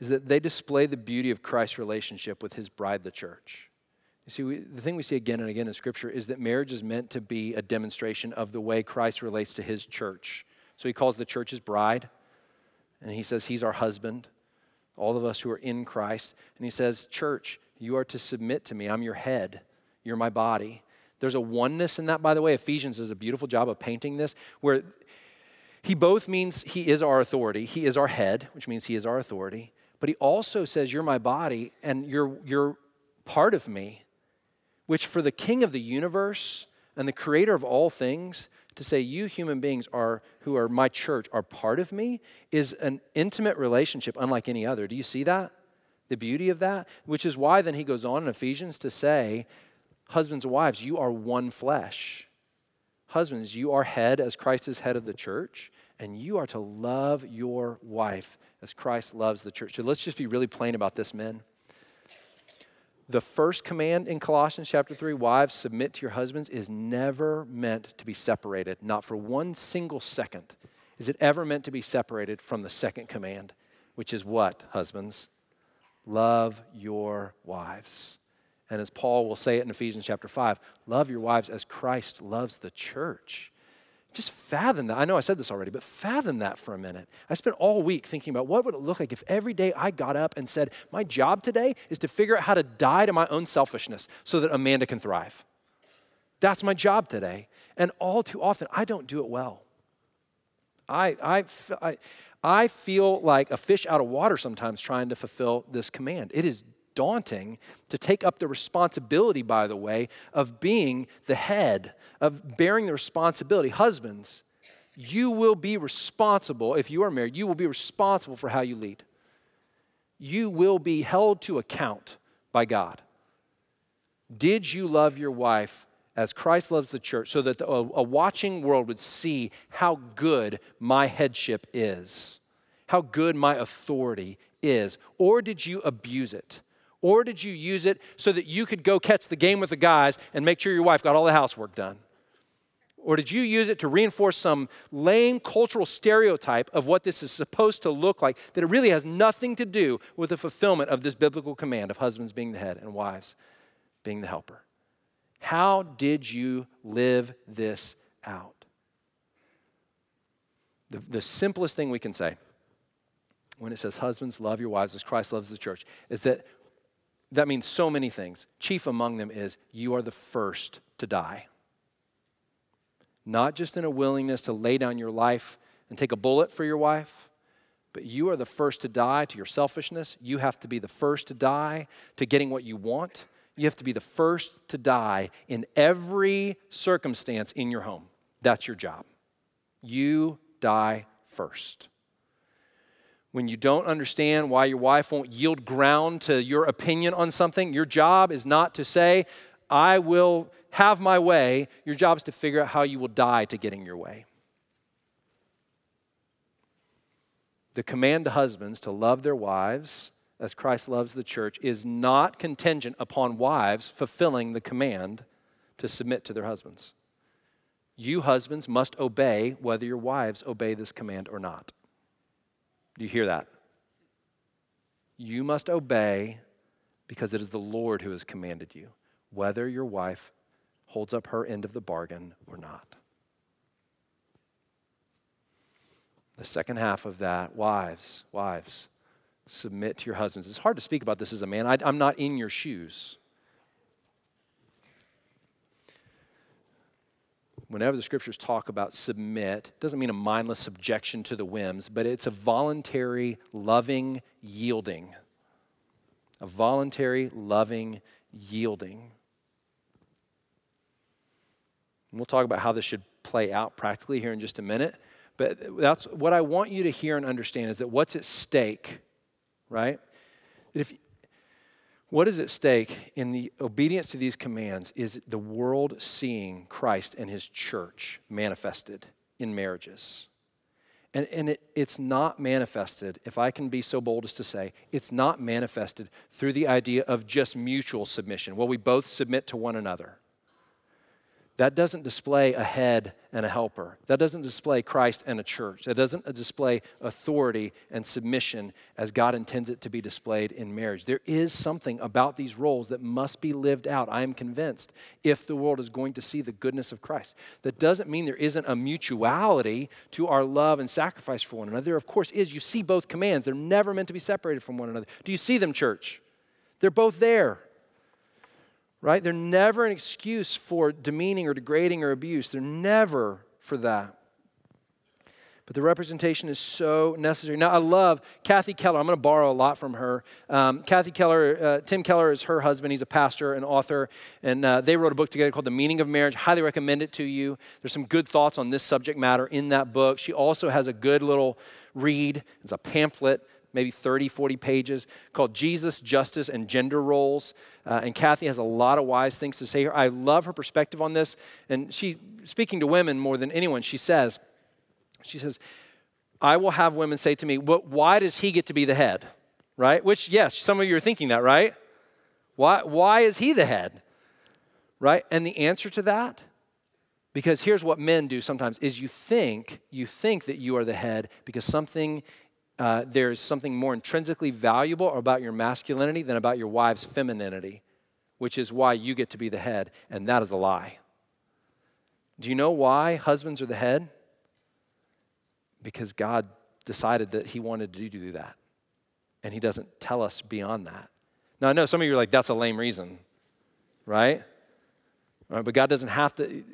Is 0.00 0.08
that 0.08 0.26
they 0.26 0.40
display 0.40 0.86
the 0.86 0.96
beauty 0.96 1.30
of 1.30 1.42
Christ's 1.42 1.78
relationship 1.78 2.42
with 2.42 2.54
his 2.54 2.68
bride, 2.68 3.04
the 3.04 3.10
church. 3.10 3.70
You 4.26 4.30
see, 4.30 4.42
we, 4.42 4.58
the 4.58 4.80
thing 4.80 4.96
we 4.96 5.02
see 5.02 5.16
again 5.16 5.40
and 5.40 5.48
again 5.48 5.68
in 5.68 5.74
Scripture 5.74 6.08
is 6.08 6.26
that 6.28 6.40
marriage 6.40 6.72
is 6.72 6.82
meant 6.82 7.10
to 7.10 7.20
be 7.20 7.54
a 7.54 7.62
demonstration 7.62 8.32
of 8.32 8.52
the 8.52 8.60
way 8.60 8.82
Christ 8.82 9.22
relates 9.22 9.54
to 9.54 9.62
his 9.62 9.84
church. 9.84 10.46
So 10.76 10.88
he 10.88 10.92
calls 10.92 11.16
the 11.16 11.24
church 11.24 11.50
his 11.50 11.60
bride, 11.60 12.08
and 13.02 13.10
he 13.10 13.22
says 13.22 13.46
he's 13.46 13.62
our 13.62 13.72
husband, 13.72 14.28
all 14.96 15.16
of 15.16 15.24
us 15.24 15.40
who 15.40 15.50
are 15.50 15.58
in 15.58 15.84
Christ. 15.84 16.34
And 16.56 16.64
he 16.64 16.70
says, 16.70 17.06
Church, 17.06 17.60
you 17.78 17.96
are 17.96 18.04
to 18.04 18.18
submit 18.18 18.64
to 18.66 18.74
me. 18.74 18.88
I'm 18.88 19.02
your 19.02 19.14
head, 19.14 19.62
you're 20.04 20.16
my 20.16 20.30
body. 20.30 20.82
There's 21.18 21.34
a 21.34 21.40
oneness 21.40 21.98
in 21.98 22.06
that, 22.06 22.22
by 22.22 22.32
the 22.32 22.40
way. 22.40 22.54
Ephesians 22.54 22.96
does 22.96 23.10
a 23.10 23.16
beautiful 23.16 23.46
job 23.46 23.68
of 23.68 23.78
painting 23.78 24.16
this, 24.16 24.34
where 24.60 24.84
he 25.82 25.94
both 25.94 26.28
means 26.28 26.62
he 26.62 26.88
is 26.88 27.02
our 27.02 27.20
authority, 27.20 27.64
he 27.64 27.84
is 27.84 27.96
our 27.96 28.06
head, 28.06 28.48
which 28.54 28.68
means 28.68 28.86
he 28.86 28.94
is 28.94 29.04
our 29.04 29.18
authority, 29.18 29.72
but 30.00 30.08
he 30.08 30.16
also 30.16 30.64
says, 30.64 30.92
You're 30.92 31.02
my 31.02 31.18
body, 31.18 31.72
and 31.82 32.04
you're, 32.06 32.38
you're 32.44 32.76
part 33.24 33.54
of 33.54 33.68
me 33.68 34.02
which 34.90 35.06
for 35.06 35.22
the 35.22 35.30
king 35.30 35.62
of 35.62 35.70
the 35.70 35.80
universe 35.80 36.66
and 36.96 37.06
the 37.06 37.12
creator 37.12 37.54
of 37.54 37.62
all 37.62 37.88
things 37.88 38.48
to 38.74 38.82
say 38.82 38.98
you 38.98 39.26
human 39.26 39.60
beings 39.60 39.86
are 39.92 40.20
who 40.40 40.56
are 40.56 40.68
my 40.68 40.88
church 40.88 41.28
are 41.32 41.44
part 41.44 41.78
of 41.78 41.92
me 41.92 42.20
is 42.50 42.72
an 42.72 43.00
intimate 43.14 43.56
relationship 43.56 44.16
unlike 44.18 44.48
any 44.48 44.66
other. 44.66 44.88
Do 44.88 44.96
you 44.96 45.04
see 45.04 45.22
that? 45.22 45.52
The 46.08 46.16
beauty 46.16 46.48
of 46.48 46.58
that? 46.58 46.88
Which 47.06 47.24
is 47.24 47.36
why 47.36 47.62
then 47.62 47.74
he 47.74 47.84
goes 47.84 48.04
on 48.04 48.24
in 48.24 48.28
ephesians 48.28 48.80
to 48.80 48.90
say 48.90 49.46
husbands 50.08 50.44
and 50.44 50.50
wives 50.50 50.82
you 50.82 50.98
are 50.98 51.12
one 51.12 51.52
flesh. 51.52 52.26
Husbands 53.10 53.54
you 53.54 53.70
are 53.70 53.84
head 53.84 54.18
as 54.18 54.34
christ 54.34 54.66
is 54.66 54.80
head 54.80 54.96
of 54.96 55.04
the 55.04 55.14
church 55.14 55.70
and 56.00 56.18
you 56.18 56.38
are 56.38 56.46
to 56.46 56.58
love 56.58 57.24
your 57.24 57.78
wife 57.82 58.36
as 58.62 58.74
christ 58.74 59.14
loves 59.14 59.42
the 59.42 59.52
church 59.52 59.76
so 59.76 59.82
let's 59.82 60.02
just 60.02 60.18
be 60.18 60.26
really 60.26 60.48
plain 60.48 60.74
about 60.74 60.96
this 60.96 61.14
men 61.14 61.42
the 63.08 63.20
first 63.20 63.64
command 63.64 64.06
in 64.06 64.20
Colossians 64.20 64.68
chapter 64.68 64.94
3, 64.94 65.14
wives, 65.14 65.52
submit 65.52 65.94
to 65.94 66.02
your 66.02 66.12
husbands, 66.12 66.48
is 66.48 66.70
never 66.70 67.44
meant 67.46 67.98
to 67.98 68.06
be 68.06 68.14
separated. 68.14 68.78
Not 68.80 69.02
for 69.02 69.16
one 69.16 69.56
single 69.56 69.98
second 69.98 70.54
is 71.00 71.08
it 71.08 71.16
ever 71.18 71.46
meant 71.46 71.64
to 71.64 71.70
be 71.70 71.80
separated 71.80 72.42
from 72.42 72.62
the 72.62 72.68
second 72.68 73.08
command, 73.08 73.54
which 73.94 74.12
is 74.12 74.22
what, 74.22 74.64
husbands? 74.70 75.30
Love 76.04 76.62
your 76.74 77.34
wives. 77.42 78.18
And 78.68 78.82
as 78.82 78.90
Paul 78.90 79.26
will 79.26 79.34
say 79.34 79.58
it 79.58 79.62
in 79.62 79.70
Ephesians 79.70 80.04
chapter 80.04 80.28
5, 80.28 80.60
love 80.86 81.08
your 81.08 81.20
wives 81.20 81.48
as 81.48 81.64
Christ 81.64 82.20
loves 82.20 82.58
the 82.58 82.70
church. 82.70 83.50
Just 84.12 84.32
fathom 84.32 84.88
that. 84.88 84.98
I 84.98 85.04
know 85.04 85.16
I 85.16 85.20
said 85.20 85.38
this 85.38 85.50
already, 85.50 85.70
but 85.70 85.82
fathom 85.82 86.40
that 86.40 86.58
for 86.58 86.74
a 86.74 86.78
minute. 86.78 87.08
I 87.28 87.34
spent 87.34 87.54
all 87.60 87.82
week 87.82 88.06
thinking 88.06 88.32
about 88.32 88.48
what 88.48 88.64
would 88.64 88.74
it 88.74 88.80
look 88.80 88.98
like 88.98 89.12
if 89.12 89.22
every 89.28 89.54
day 89.54 89.72
I 89.74 89.92
got 89.92 90.16
up 90.16 90.34
and 90.36 90.48
said, 90.48 90.72
My 90.90 91.04
job 91.04 91.44
today 91.44 91.76
is 91.90 91.98
to 92.00 92.08
figure 92.08 92.36
out 92.36 92.44
how 92.44 92.54
to 92.54 92.64
die 92.64 93.06
to 93.06 93.12
my 93.12 93.28
own 93.28 93.46
selfishness 93.46 94.08
so 94.24 94.40
that 94.40 94.52
Amanda 94.52 94.86
can 94.86 94.98
thrive. 94.98 95.44
That's 96.40 96.62
my 96.64 96.74
job 96.74 97.08
today. 97.08 97.48
And 97.76 97.92
all 97.98 98.22
too 98.22 98.42
often, 98.42 98.66
I 98.72 98.84
don't 98.84 99.06
do 99.06 99.20
it 99.20 99.28
well. 99.28 99.62
I, 100.88 101.16
I, 101.22 101.44
I, 101.80 101.98
I 102.42 102.68
feel 102.68 103.20
like 103.20 103.50
a 103.50 103.56
fish 103.56 103.86
out 103.86 104.00
of 104.00 104.08
water 104.08 104.36
sometimes 104.36 104.80
trying 104.80 105.08
to 105.10 105.16
fulfill 105.16 105.64
this 105.70 105.88
command. 105.88 106.32
It 106.34 106.44
is 106.44 106.64
daunting 107.00 107.56
to 107.88 107.96
take 107.96 108.22
up 108.22 108.38
the 108.38 108.46
responsibility, 108.46 109.40
by 109.40 109.66
the 109.66 109.74
way, 109.74 110.06
of 110.34 110.60
being 110.60 111.06
the 111.24 111.34
head, 111.34 111.94
of 112.20 112.58
bearing 112.58 112.84
the 112.84 112.92
responsibility. 112.92 113.70
Husbands, 113.70 114.42
you 114.94 115.30
will 115.30 115.54
be 115.54 115.78
responsible, 115.78 116.74
if 116.74 116.90
you 116.90 117.02
are 117.02 117.10
married, 117.10 117.34
you 117.34 117.46
will 117.46 117.54
be 117.54 117.66
responsible 117.66 118.36
for 118.36 118.50
how 118.50 118.60
you 118.60 118.76
lead. 118.76 119.02
You 120.18 120.50
will 120.50 120.78
be 120.78 121.00
held 121.00 121.40
to 121.42 121.58
account 121.58 122.18
by 122.52 122.66
God. 122.66 123.00
Did 124.36 124.70
you 124.74 124.86
love 124.86 125.16
your 125.16 125.30
wife 125.30 125.86
as 126.14 126.34
Christ 126.34 126.70
loves 126.70 126.90
the 126.90 126.98
church 126.98 127.30
so 127.30 127.40
that 127.40 127.62
a, 127.62 127.64
a 127.64 128.02
watching 128.02 128.60
world 128.60 128.88
would 128.88 129.00
see 129.00 129.52
how 129.70 130.00
good 130.16 130.60
my 130.78 131.06
headship 131.06 131.66
is, 131.72 132.40
how 132.88 133.00
good 133.00 133.36
my 133.36 133.54
authority 133.54 134.36
is? 134.60 134.98
Or 135.16 135.40
did 135.40 135.64
you 135.64 135.80
abuse 135.80 136.34
it? 136.34 136.60
Or 137.02 137.24
did 137.24 137.42
you 137.42 137.52
use 137.52 137.86
it 137.86 138.00
so 138.16 138.32
that 138.32 138.46
you 138.46 138.66
could 138.66 138.82
go 138.82 139.00
catch 139.00 139.28
the 139.28 139.36
game 139.36 139.60
with 139.60 139.70
the 139.70 139.76
guys 139.76 140.18
and 140.34 140.44
make 140.44 140.60
sure 140.60 140.72
your 140.72 140.82
wife 140.82 141.02
got 141.02 141.16
all 141.16 141.24
the 141.24 141.32
housework 141.32 141.74
done? 141.74 141.98
Or 143.02 143.16
did 143.16 143.30
you 143.30 143.40
use 143.40 143.68
it 143.70 143.78
to 143.78 143.88
reinforce 143.88 144.36
some 144.36 144.68
lame 144.92 145.40
cultural 145.40 145.86
stereotype 145.86 146.68
of 146.74 146.86
what 146.86 147.02
this 147.02 147.22
is 147.22 147.32
supposed 147.32 147.82
to 147.82 147.90
look 147.90 148.20
like 148.20 148.36
that 148.52 148.62
it 148.62 148.66
really 148.66 148.90
has 148.90 149.04
nothing 149.04 149.56
to 149.56 149.64
do 149.64 149.98
with 150.16 150.30
the 150.30 150.36
fulfillment 150.36 150.90
of 150.90 151.02
this 151.02 151.14
biblical 151.14 151.54
command 151.54 151.90
of 151.90 151.96
husbands 151.96 152.32
being 152.32 152.52
the 152.52 152.58
head 152.58 152.76
and 152.76 152.92
wives 152.92 153.34
being 154.02 154.20
the 154.20 154.26
helper? 154.26 154.64
How 155.40 155.82
did 155.82 156.30
you 156.30 156.66
live 156.84 157.32
this 157.48 157.96
out? 158.24 158.66
The, 160.90 160.98
the 160.98 161.22
simplest 161.22 161.76
thing 161.76 161.88
we 161.88 161.98
can 161.98 162.12
say 162.12 162.36
when 163.58 163.72
it 163.72 163.78
says, 163.78 163.98
Husbands, 163.98 164.40
love 164.40 164.58
your 164.60 164.70
wives 164.70 164.94
as 164.94 165.02
Christ 165.02 165.32
loves 165.32 165.48
the 165.48 165.58
church, 165.58 165.84
is 166.08 166.22
that 166.22 166.46
that 167.32 167.48
means 167.48 167.66
so 167.66 167.90
many 167.90 168.10
things. 168.10 168.46
Chief 168.58 168.86
among 168.86 169.16
them 169.16 169.30
is 169.30 169.56
you 169.72 169.94
are 169.94 170.02
the 170.02 170.10
first 170.10 170.80
to 170.98 171.06
die. 171.06 171.46
Not 173.24 173.54
just 173.54 173.76
in 173.76 173.84
a 173.84 173.90
willingness 173.90 174.42
to 174.42 174.52
lay 174.52 174.78
down 174.78 174.98
your 174.98 175.10
life 175.10 175.58
and 175.88 175.98
take 175.98 176.12
a 176.12 176.16
bullet 176.16 176.52
for 176.52 176.64
your 176.64 176.78
wife, 176.78 177.30
but 177.92 178.04
you 178.04 178.28
are 178.30 178.36
the 178.36 178.46
first 178.46 178.80
to 178.82 178.88
die 178.88 179.24
to 179.26 179.36
your 179.36 179.46
selfishness. 179.46 180.16
You 180.20 180.38
have 180.38 180.58
to 180.60 180.68
be 180.68 180.78
the 180.78 180.88
first 180.88 181.28
to 181.28 181.34
die 181.34 181.86
to 182.16 182.26
getting 182.26 182.50
what 182.50 182.64
you 182.64 182.76
want. 182.76 183.24
You 183.56 183.66
have 183.66 183.76
to 183.76 183.84
be 183.84 183.92
the 183.92 184.00
first 184.00 184.68
to 184.68 184.78
die 184.78 185.30
in 185.48 185.66
every 185.76 186.56
circumstance 186.70 187.52
in 187.52 187.70
your 187.70 187.82
home. 187.82 188.04
That's 188.40 188.66
your 188.66 188.76
job. 188.76 189.04
You 189.82 190.38
die 190.60 191.06
first. 191.24 191.89
When 193.32 193.48
you 193.48 193.56
don't 193.56 193.86
understand 193.86 194.50
why 194.50 194.64
your 194.64 194.78
wife 194.78 195.12
won't 195.12 195.32
yield 195.32 195.64
ground 195.64 196.20
to 196.22 196.42
your 196.42 196.64
opinion 196.64 197.14
on 197.14 197.30
something, 197.30 197.72
your 197.72 197.86
job 197.86 198.32
is 198.32 198.44
not 198.44 198.74
to 198.74 198.84
say, 198.84 199.24
I 199.68 199.98
will 199.98 200.50
have 200.70 201.00
my 201.00 201.18
way. 201.18 201.68
Your 201.84 201.94
job 201.94 202.16
is 202.16 202.22
to 202.24 202.32
figure 202.32 202.60
out 202.60 202.68
how 202.68 202.82
you 202.82 202.98
will 202.98 203.08
die 203.08 203.44
to 203.46 203.56
getting 203.56 203.86
your 203.86 203.96
way. 203.96 204.24
The 207.74 207.82
command 207.84 208.24
to 208.24 208.32
husbands 208.32 208.80
to 208.80 208.90
love 208.90 209.22
their 209.22 209.36
wives 209.36 210.10
as 210.40 210.54
Christ 210.54 210.88
loves 210.88 211.14
the 211.14 211.22
church 211.22 211.58
is 211.62 211.84
not 211.84 212.38
contingent 212.38 212.96
upon 212.98 213.36
wives 213.36 213.88
fulfilling 213.88 214.54
the 214.54 214.60
command 214.60 215.24
to 215.78 215.86
submit 215.86 216.24
to 216.24 216.32
their 216.32 216.44
husbands. 216.44 216.94
You 217.96 218.22
husbands 218.22 218.66
must 218.66 218.98
obey 218.98 219.56
whether 219.60 219.84
your 219.84 219.98
wives 219.98 220.42
obey 220.46 220.74
this 220.74 220.90
command 220.90 221.28
or 221.28 221.38
not. 221.38 221.72
Do 223.00 223.04
you 223.04 223.10
hear 223.10 223.24
that? 223.24 223.46
You 225.16 225.42
must 225.42 225.70
obey 225.70 226.40
because 227.08 227.32
it 227.32 227.40
is 227.40 227.48
the 227.48 227.58
Lord 227.58 228.02
who 228.02 228.10
has 228.10 228.24
commanded 228.24 228.74
you, 228.74 228.88
whether 229.30 229.66
your 229.66 229.86
wife 229.86 230.34
holds 230.84 231.14
up 231.14 231.28
her 231.28 231.46
end 231.46 231.64
of 231.64 231.72
the 231.72 231.80
bargain 231.80 232.34
or 232.46 232.58
not. 232.58 232.96
The 236.36 236.44
second 236.44 236.76
half 236.76 237.06
of 237.06 237.16
that, 237.20 237.56
wives, 237.56 238.24
wives, 238.32 238.88
submit 239.46 239.96
to 239.96 240.04
your 240.04 240.16
husbands. 240.16 240.46
It's 240.46 240.58
hard 240.58 240.76
to 240.76 240.82
speak 240.82 241.00
about 241.00 241.18
this 241.18 241.32
as 241.32 241.40
a 241.40 241.46
man. 241.46 241.66
I, 241.66 241.78
am 241.80 241.96
not 241.96 242.18
in 242.18 242.36
your 242.36 242.50
shoes. 242.50 243.16
Whenever 247.70 247.96
the 247.96 248.02
scriptures 248.02 248.36
talk 248.36 248.68
about 248.68 248.92
submit, 248.92 249.70
doesn't 249.78 250.00
mean 250.00 250.10
a 250.10 250.12
mindless 250.12 250.58
subjection 250.58 251.22
to 251.22 251.36
the 251.36 251.44
whims, 251.44 251.88
but 251.88 252.04
it's 252.04 252.26
a 252.26 252.30
voluntary, 252.30 253.38
loving 253.52 254.22
yielding. 254.42 255.14
A 256.40 256.48
voluntary, 256.48 257.30
loving 257.32 258.00
yielding. 258.32 259.12
And 262.10 262.18
we'll 262.18 262.26
talk 262.26 262.44
about 262.44 262.58
how 262.58 262.72
this 262.72 262.84
should 262.84 263.02
play 263.22 263.52
out 263.52 263.76
practically 263.76 264.18
here 264.18 264.32
in 264.32 264.40
just 264.40 264.58
a 264.58 264.62
minute. 264.62 264.96
But 265.36 265.78
that's 265.78 266.06
what 266.06 266.32
I 266.32 266.40
want 266.40 266.72
you 266.72 266.82
to 266.82 266.90
hear 266.90 267.16
and 267.16 267.24
understand 267.24 267.70
is 267.70 267.78
that 267.78 267.88
what's 267.88 268.16
at 268.16 268.24
stake, 268.24 268.98
right? 269.68 270.00
If, 270.74 270.92
what 272.10 272.28
is 272.28 272.38
at 272.38 272.50
stake 272.50 273.12
in 273.14 273.30
the 273.30 273.52
obedience 273.60 274.08
to 274.08 274.16
these 274.16 274.36
commands 274.36 274.92
is 274.96 275.22
the 275.26 275.38
world 275.38 276.02
seeing 276.02 276.66
Christ 276.68 277.14
and 277.14 277.30
his 277.30 277.48
church 277.48 278.20
manifested 278.28 279.06
in 279.38 279.54
marriages. 279.54 280.28
And, 281.12 281.26
and 281.32 281.50
it, 281.50 281.60
it's 281.74 281.98
not 281.98 282.38
manifested, 282.38 283.18
if 283.24 283.36
I 283.36 283.50
can 283.50 283.68
be 283.68 283.82
so 283.82 284.00
bold 284.00 284.24
as 284.24 284.34
to 284.34 284.44
say, 284.44 284.72
it's 284.92 285.10
not 285.10 285.40
manifested 285.40 286.08
through 286.30 286.52
the 286.52 286.68
idea 286.68 287.02
of 287.02 287.26
just 287.26 287.56
mutual 287.56 288.06
submission. 288.06 288.54
Well, 288.54 288.68
we 288.68 288.76
both 288.76 289.08
submit 289.08 289.48
to 289.48 289.56
one 289.56 289.74
another. 289.74 290.19
That 291.60 291.74
doesn't 291.74 292.04
display 292.04 292.54
a 292.54 292.64
head 292.64 293.12
and 293.34 293.44
a 293.44 293.48
helper. 293.50 293.98
That 294.06 294.18
doesn't 294.18 294.40
display 294.40 294.80
Christ 294.80 295.22
and 295.26 295.38
a 295.38 295.42
church. 295.42 295.84
That 295.84 295.94
doesn't 295.94 296.24
display 296.34 296.80
authority 297.02 297.74
and 297.90 298.06
submission 298.06 298.72
as 298.96 299.10
God 299.10 299.34
intends 299.34 299.68
it 299.68 299.82
to 299.82 299.90
be 299.90 300.00
displayed 300.00 300.52
in 300.52 300.74
marriage. 300.74 301.04
There 301.04 301.20
is 301.26 301.52
something 301.52 302.00
about 302.00 302.38
these 302.38 302.56
roles 302.56 302.88
that 302.88 303.02
must 303.02 303.42
be 303.42 303.52
lived 303.52 303.86
out, 303.86 304.08
I 304.10 304.22
am 304.22 304.32
convinced, 304.32 304.94
if 305.22 305.46
the 305.46 305.54
world 305.54 305.80
is 305.80 305.90
going 305.90 306.14
to 306.14 306.22
see 306.22 306.40
the 306.40 306.50
goodness 306.50 306.92
of 306.92 307.02
Christ. 307.02 307.36
That 307.60 307.78
doesn't 307.78 308.08
mean 308.08 308.24
there 308.24 308.36
isn't 308.36 308.66
a 308.66 308.74
mutuality 308.74 309.90
to 310.12 310.28
our 310.28 310.44
love 310.44 310.80
and 310.80 310.88
sacrifice 310.88 311.42
for 311.42 311.56
one 311.56 311.68
another. 311.68 311.84
There, 311.84 311.96
of 311.96 312.06
course, 312.06 312.30
is. 312.30 312.54
You 312.54 312.60
see 312.60 312.82
both 312.82 313.06
commands, 313.06 313.44
they're 313.44 313.52
never 313.52 313.92
meant 313.92 314.08
to 314.08 314.14
be 314.14 314.18
separated 314.18 314.62
from 314.62 314.78
one 314.78 314.88
another. 314.88 315.04
Do 315.24 315.30
you 315.30 315.36
see 315.36 315.58
them, 315.58 315.74
church? 315.74 316.22
They're 316.80 316.90
both 316.90 317.20
there 317.20 317.60
right? 319.02 319.22
They're 319.22 319.32
never 319.32 319.84
an 319.84 319.92
excuse 319.92 320.54
for 320.54 320.92
demeaning 320.92 321.46
or 321.46 321.54
degrading 321.54 322.04
or 322.04 322.10
abuse. 322.10 322.50
They're 322.50 322.60
never 322.60 323.44
for 323.58 323.76
that. 323.78 324.16
But 325.70 325.76
the 325.76 325.82
representation 325.82 326.48
is 326.48 326.58
so 326.58 327.14
necessary. 327.16 327.56
Now, 327.56 327.70
I 327.70 327.76
love 327.76 328.20
Kathy 328.42 328.74
Keller. 328.74 328.98
I'm 328.98 329.06
going 329.06 329.16
to 329.16 329.20
borrow 329.20 329.52
a 329.52 329.54
lot 329.54 329.78
from 329.78 329.94
her. 329.94 330.24
Um, 330.48 330.82
Kathy 330.82 331.12
Keller, 331.12 331.56
uh, 331.62 331.80
Tim 331.82 332.02
Keller 332.02 332.32
is 332.32 332.42
her 332.42 332.62
husband. 332.62 332.90
He's 332.90 333.02
a 333.02 333.06
pastor 333.06 333.54
and 333.54 333.64
author. 333.64 334.08
And 334.42 334.64
uh, 334.64 334.80
they 334.80 334.96
wrote 334.96 335.12
a 335.12 335.14
book 335.14 335.30
together 335.30 335.52
called 335.52 335.66
The 335.66 335.70
Meaning 335.70 336.00
of 336.00 336.08
Marriage. 336.08 336.34
Highly 336.34 336.62
recommend 336.62 337.02
it 337.02 337.12
to 337.12 337.22
you. 337.22 337.56
There's 337.82 337.92
some 337.92 338.06
good 338.06 338.28
thoughts 338.28 338.58
on 338.58 338.70
this 338.70 338.82
subject 338.82 339.16
matter 339.16 339.46
in 339.46 339.68
that 339.68 339.92
book. 339.92 340.18
She 340.18 340.32
also 340.32 340.70
has 340.70 340.88
a 340.88 340.92
good 340.92 341.22
little 341.22 341.56
read. 341.94 342.42
It's 342.64 342.72
a 342.72 342.78
pamphlet 342.78 343.46
maybe 343.72 343.90
30, 343.90 344.28
40 344.28 344.56
pages 344.56 345.06
called 345.32 345.54
Jesus, 345.54 346.00
Justice, 346.00 346.48
and 346.48 346.68
Gender 346.68 347.00
Roles. 347.02 347.54
Uh, 347.86 348.00
and 348.02 348.14
Kathy 348.14 348.46
has 348.46 348.58
a 348.58 348.62
lot 348.62 348.98
of 348.98 349.04
wise 349.06 349.38
things 349.38 349.58
to 349.58 349.66
say 349.66 349.80
here. 349.80 349.92
I 349.92 350.08
love 350.08 350.44
her 350.44 350.52
perspective 350.52 351.00
on 351.00 351.12
this. 351.12 351.36
And 351.68 351.92
she, 351.92 352.16
speaking 352.44 352.80
to 352.80 352.86
women 352.86 353.18
more 353.18 353.36
than 353.36 353.50
anyone, 353.52 353.82
she 353.82 353.96
says, 353.96 354.38
she 355.22 355.38
says, 355.38 355.58
I 356.40 356.56
will 356.56 356.72
have 356.72 356.94
women 356.94 357.18
say 357.18 357.34
to 357.34 357.46
me, 357.46 357.58
well, 357.58 357.82
why 357.86 358.18
does 358.18 358.40
he 358.40 358.52
get 358.52 358.66
to 358.66 358.74
be 358.74 358.84
the 358.84 358.94
head? 358.94 359.26
Right? 359.76 360.04
Which, 360.04 360.28
yes, 360.28 360.56
some 360.56 360.80
of 360.80 360.86
you 360.86 360.96
are 360.96 361.00
thinking 361.00 361.28
that, 361.28 361.42
right? 361.42 361.74
Why, 362.56 362.82
why 362.82 363.20
is 363.20 363.38
he 363.38 363.52
the 363.52 363.66
head? 363.66 364.02
Right? 364.98 365.24
And 365.30 365.46
the 365.46 365.56
answer 365.56 365.88
to 365.90 366.02
that, 366.02 366.42
because 367.32 367.64
here's 367.64 367.82
what 367.82 367.98
men 367.98 368.26
do 368.26 368.40
sometimes, 368.40 368.78
is 368.78 369.00
you 369.00 369.08
think, 369.08 369.80
you 369.90 370.04
think 370.04 370.44
that 370.44 370.58
you 370.58 370.76
are 370.76 370.84
the 370.84 370.94
head 370.94 371.28
because 371.44 371.64
something 371.64 372.22
uh, 372.80 373.04
there's 373.06 373.38
something 373.38 373.76
more 373.76 373.92
intrinsically 373.92 374.50
valuable 374.50 375.14
about 375.14 375.42
your 375.42 375.52
masculinity 375.52 376.22
than 376.22 376.36
about 376.36 376.56
your 376.56 376.66
wife's 376.66 377.04
femininity, 377.04 377.82
which 378.38 378.56
is 378.56 378.72
why 378.72 378.94
you 378.94 379.14
get 379.14 379.28
to 379.28 379.36
be 379.36 379.50
the 379.50 379.58
head, 379.58 379.90
and 380.08 380.26
that 380.26 380.42
is 380.42 380.50
a 380.50 380.56
lie. 380.56 380.98
Do 382.40 382.48
you 382.48 382.54
know 382.54 382.70
why 382.70 383.16
husbands 383.16 383.60
are 383.60 383.66
the 383.66 383.74
head? 383.74 384.08
Because 385.82 386.14
God 386.14 386.48
decided 386.86 387.32
that 387.32 387.48
He 387.48 387.60
wanted 387.60 387.94
you 387.96 388.08
to 388.08 388.18
do 388.18 388.32
that, 388.32 388.56
and 389.42 389.52
He 389.52 389.60
doesn't 389.60 390.00
tell 390.00 390.22
us 390.22 390.40
beyond 390.40 390.86
that. 390.86 391.10
Now, 391.60 391.68
I 391.68 391.74
know 391.74 391.84
some 391.84 392.00
of 392.00 392.06
you 392.06 392.14
are 392.14 392.16
like, 392.16 392.30
that's 392.30 392.48
a 392.48 392.54
lame 392.54 392.78
reason, 392.78 393.18
right? 394.06 394.42
right 395.50 395.62
but 395.62 395.74
God 395.74 395.90
doesn't 395.90 396.08
have 396.08 396.34
to. 396.36 396.64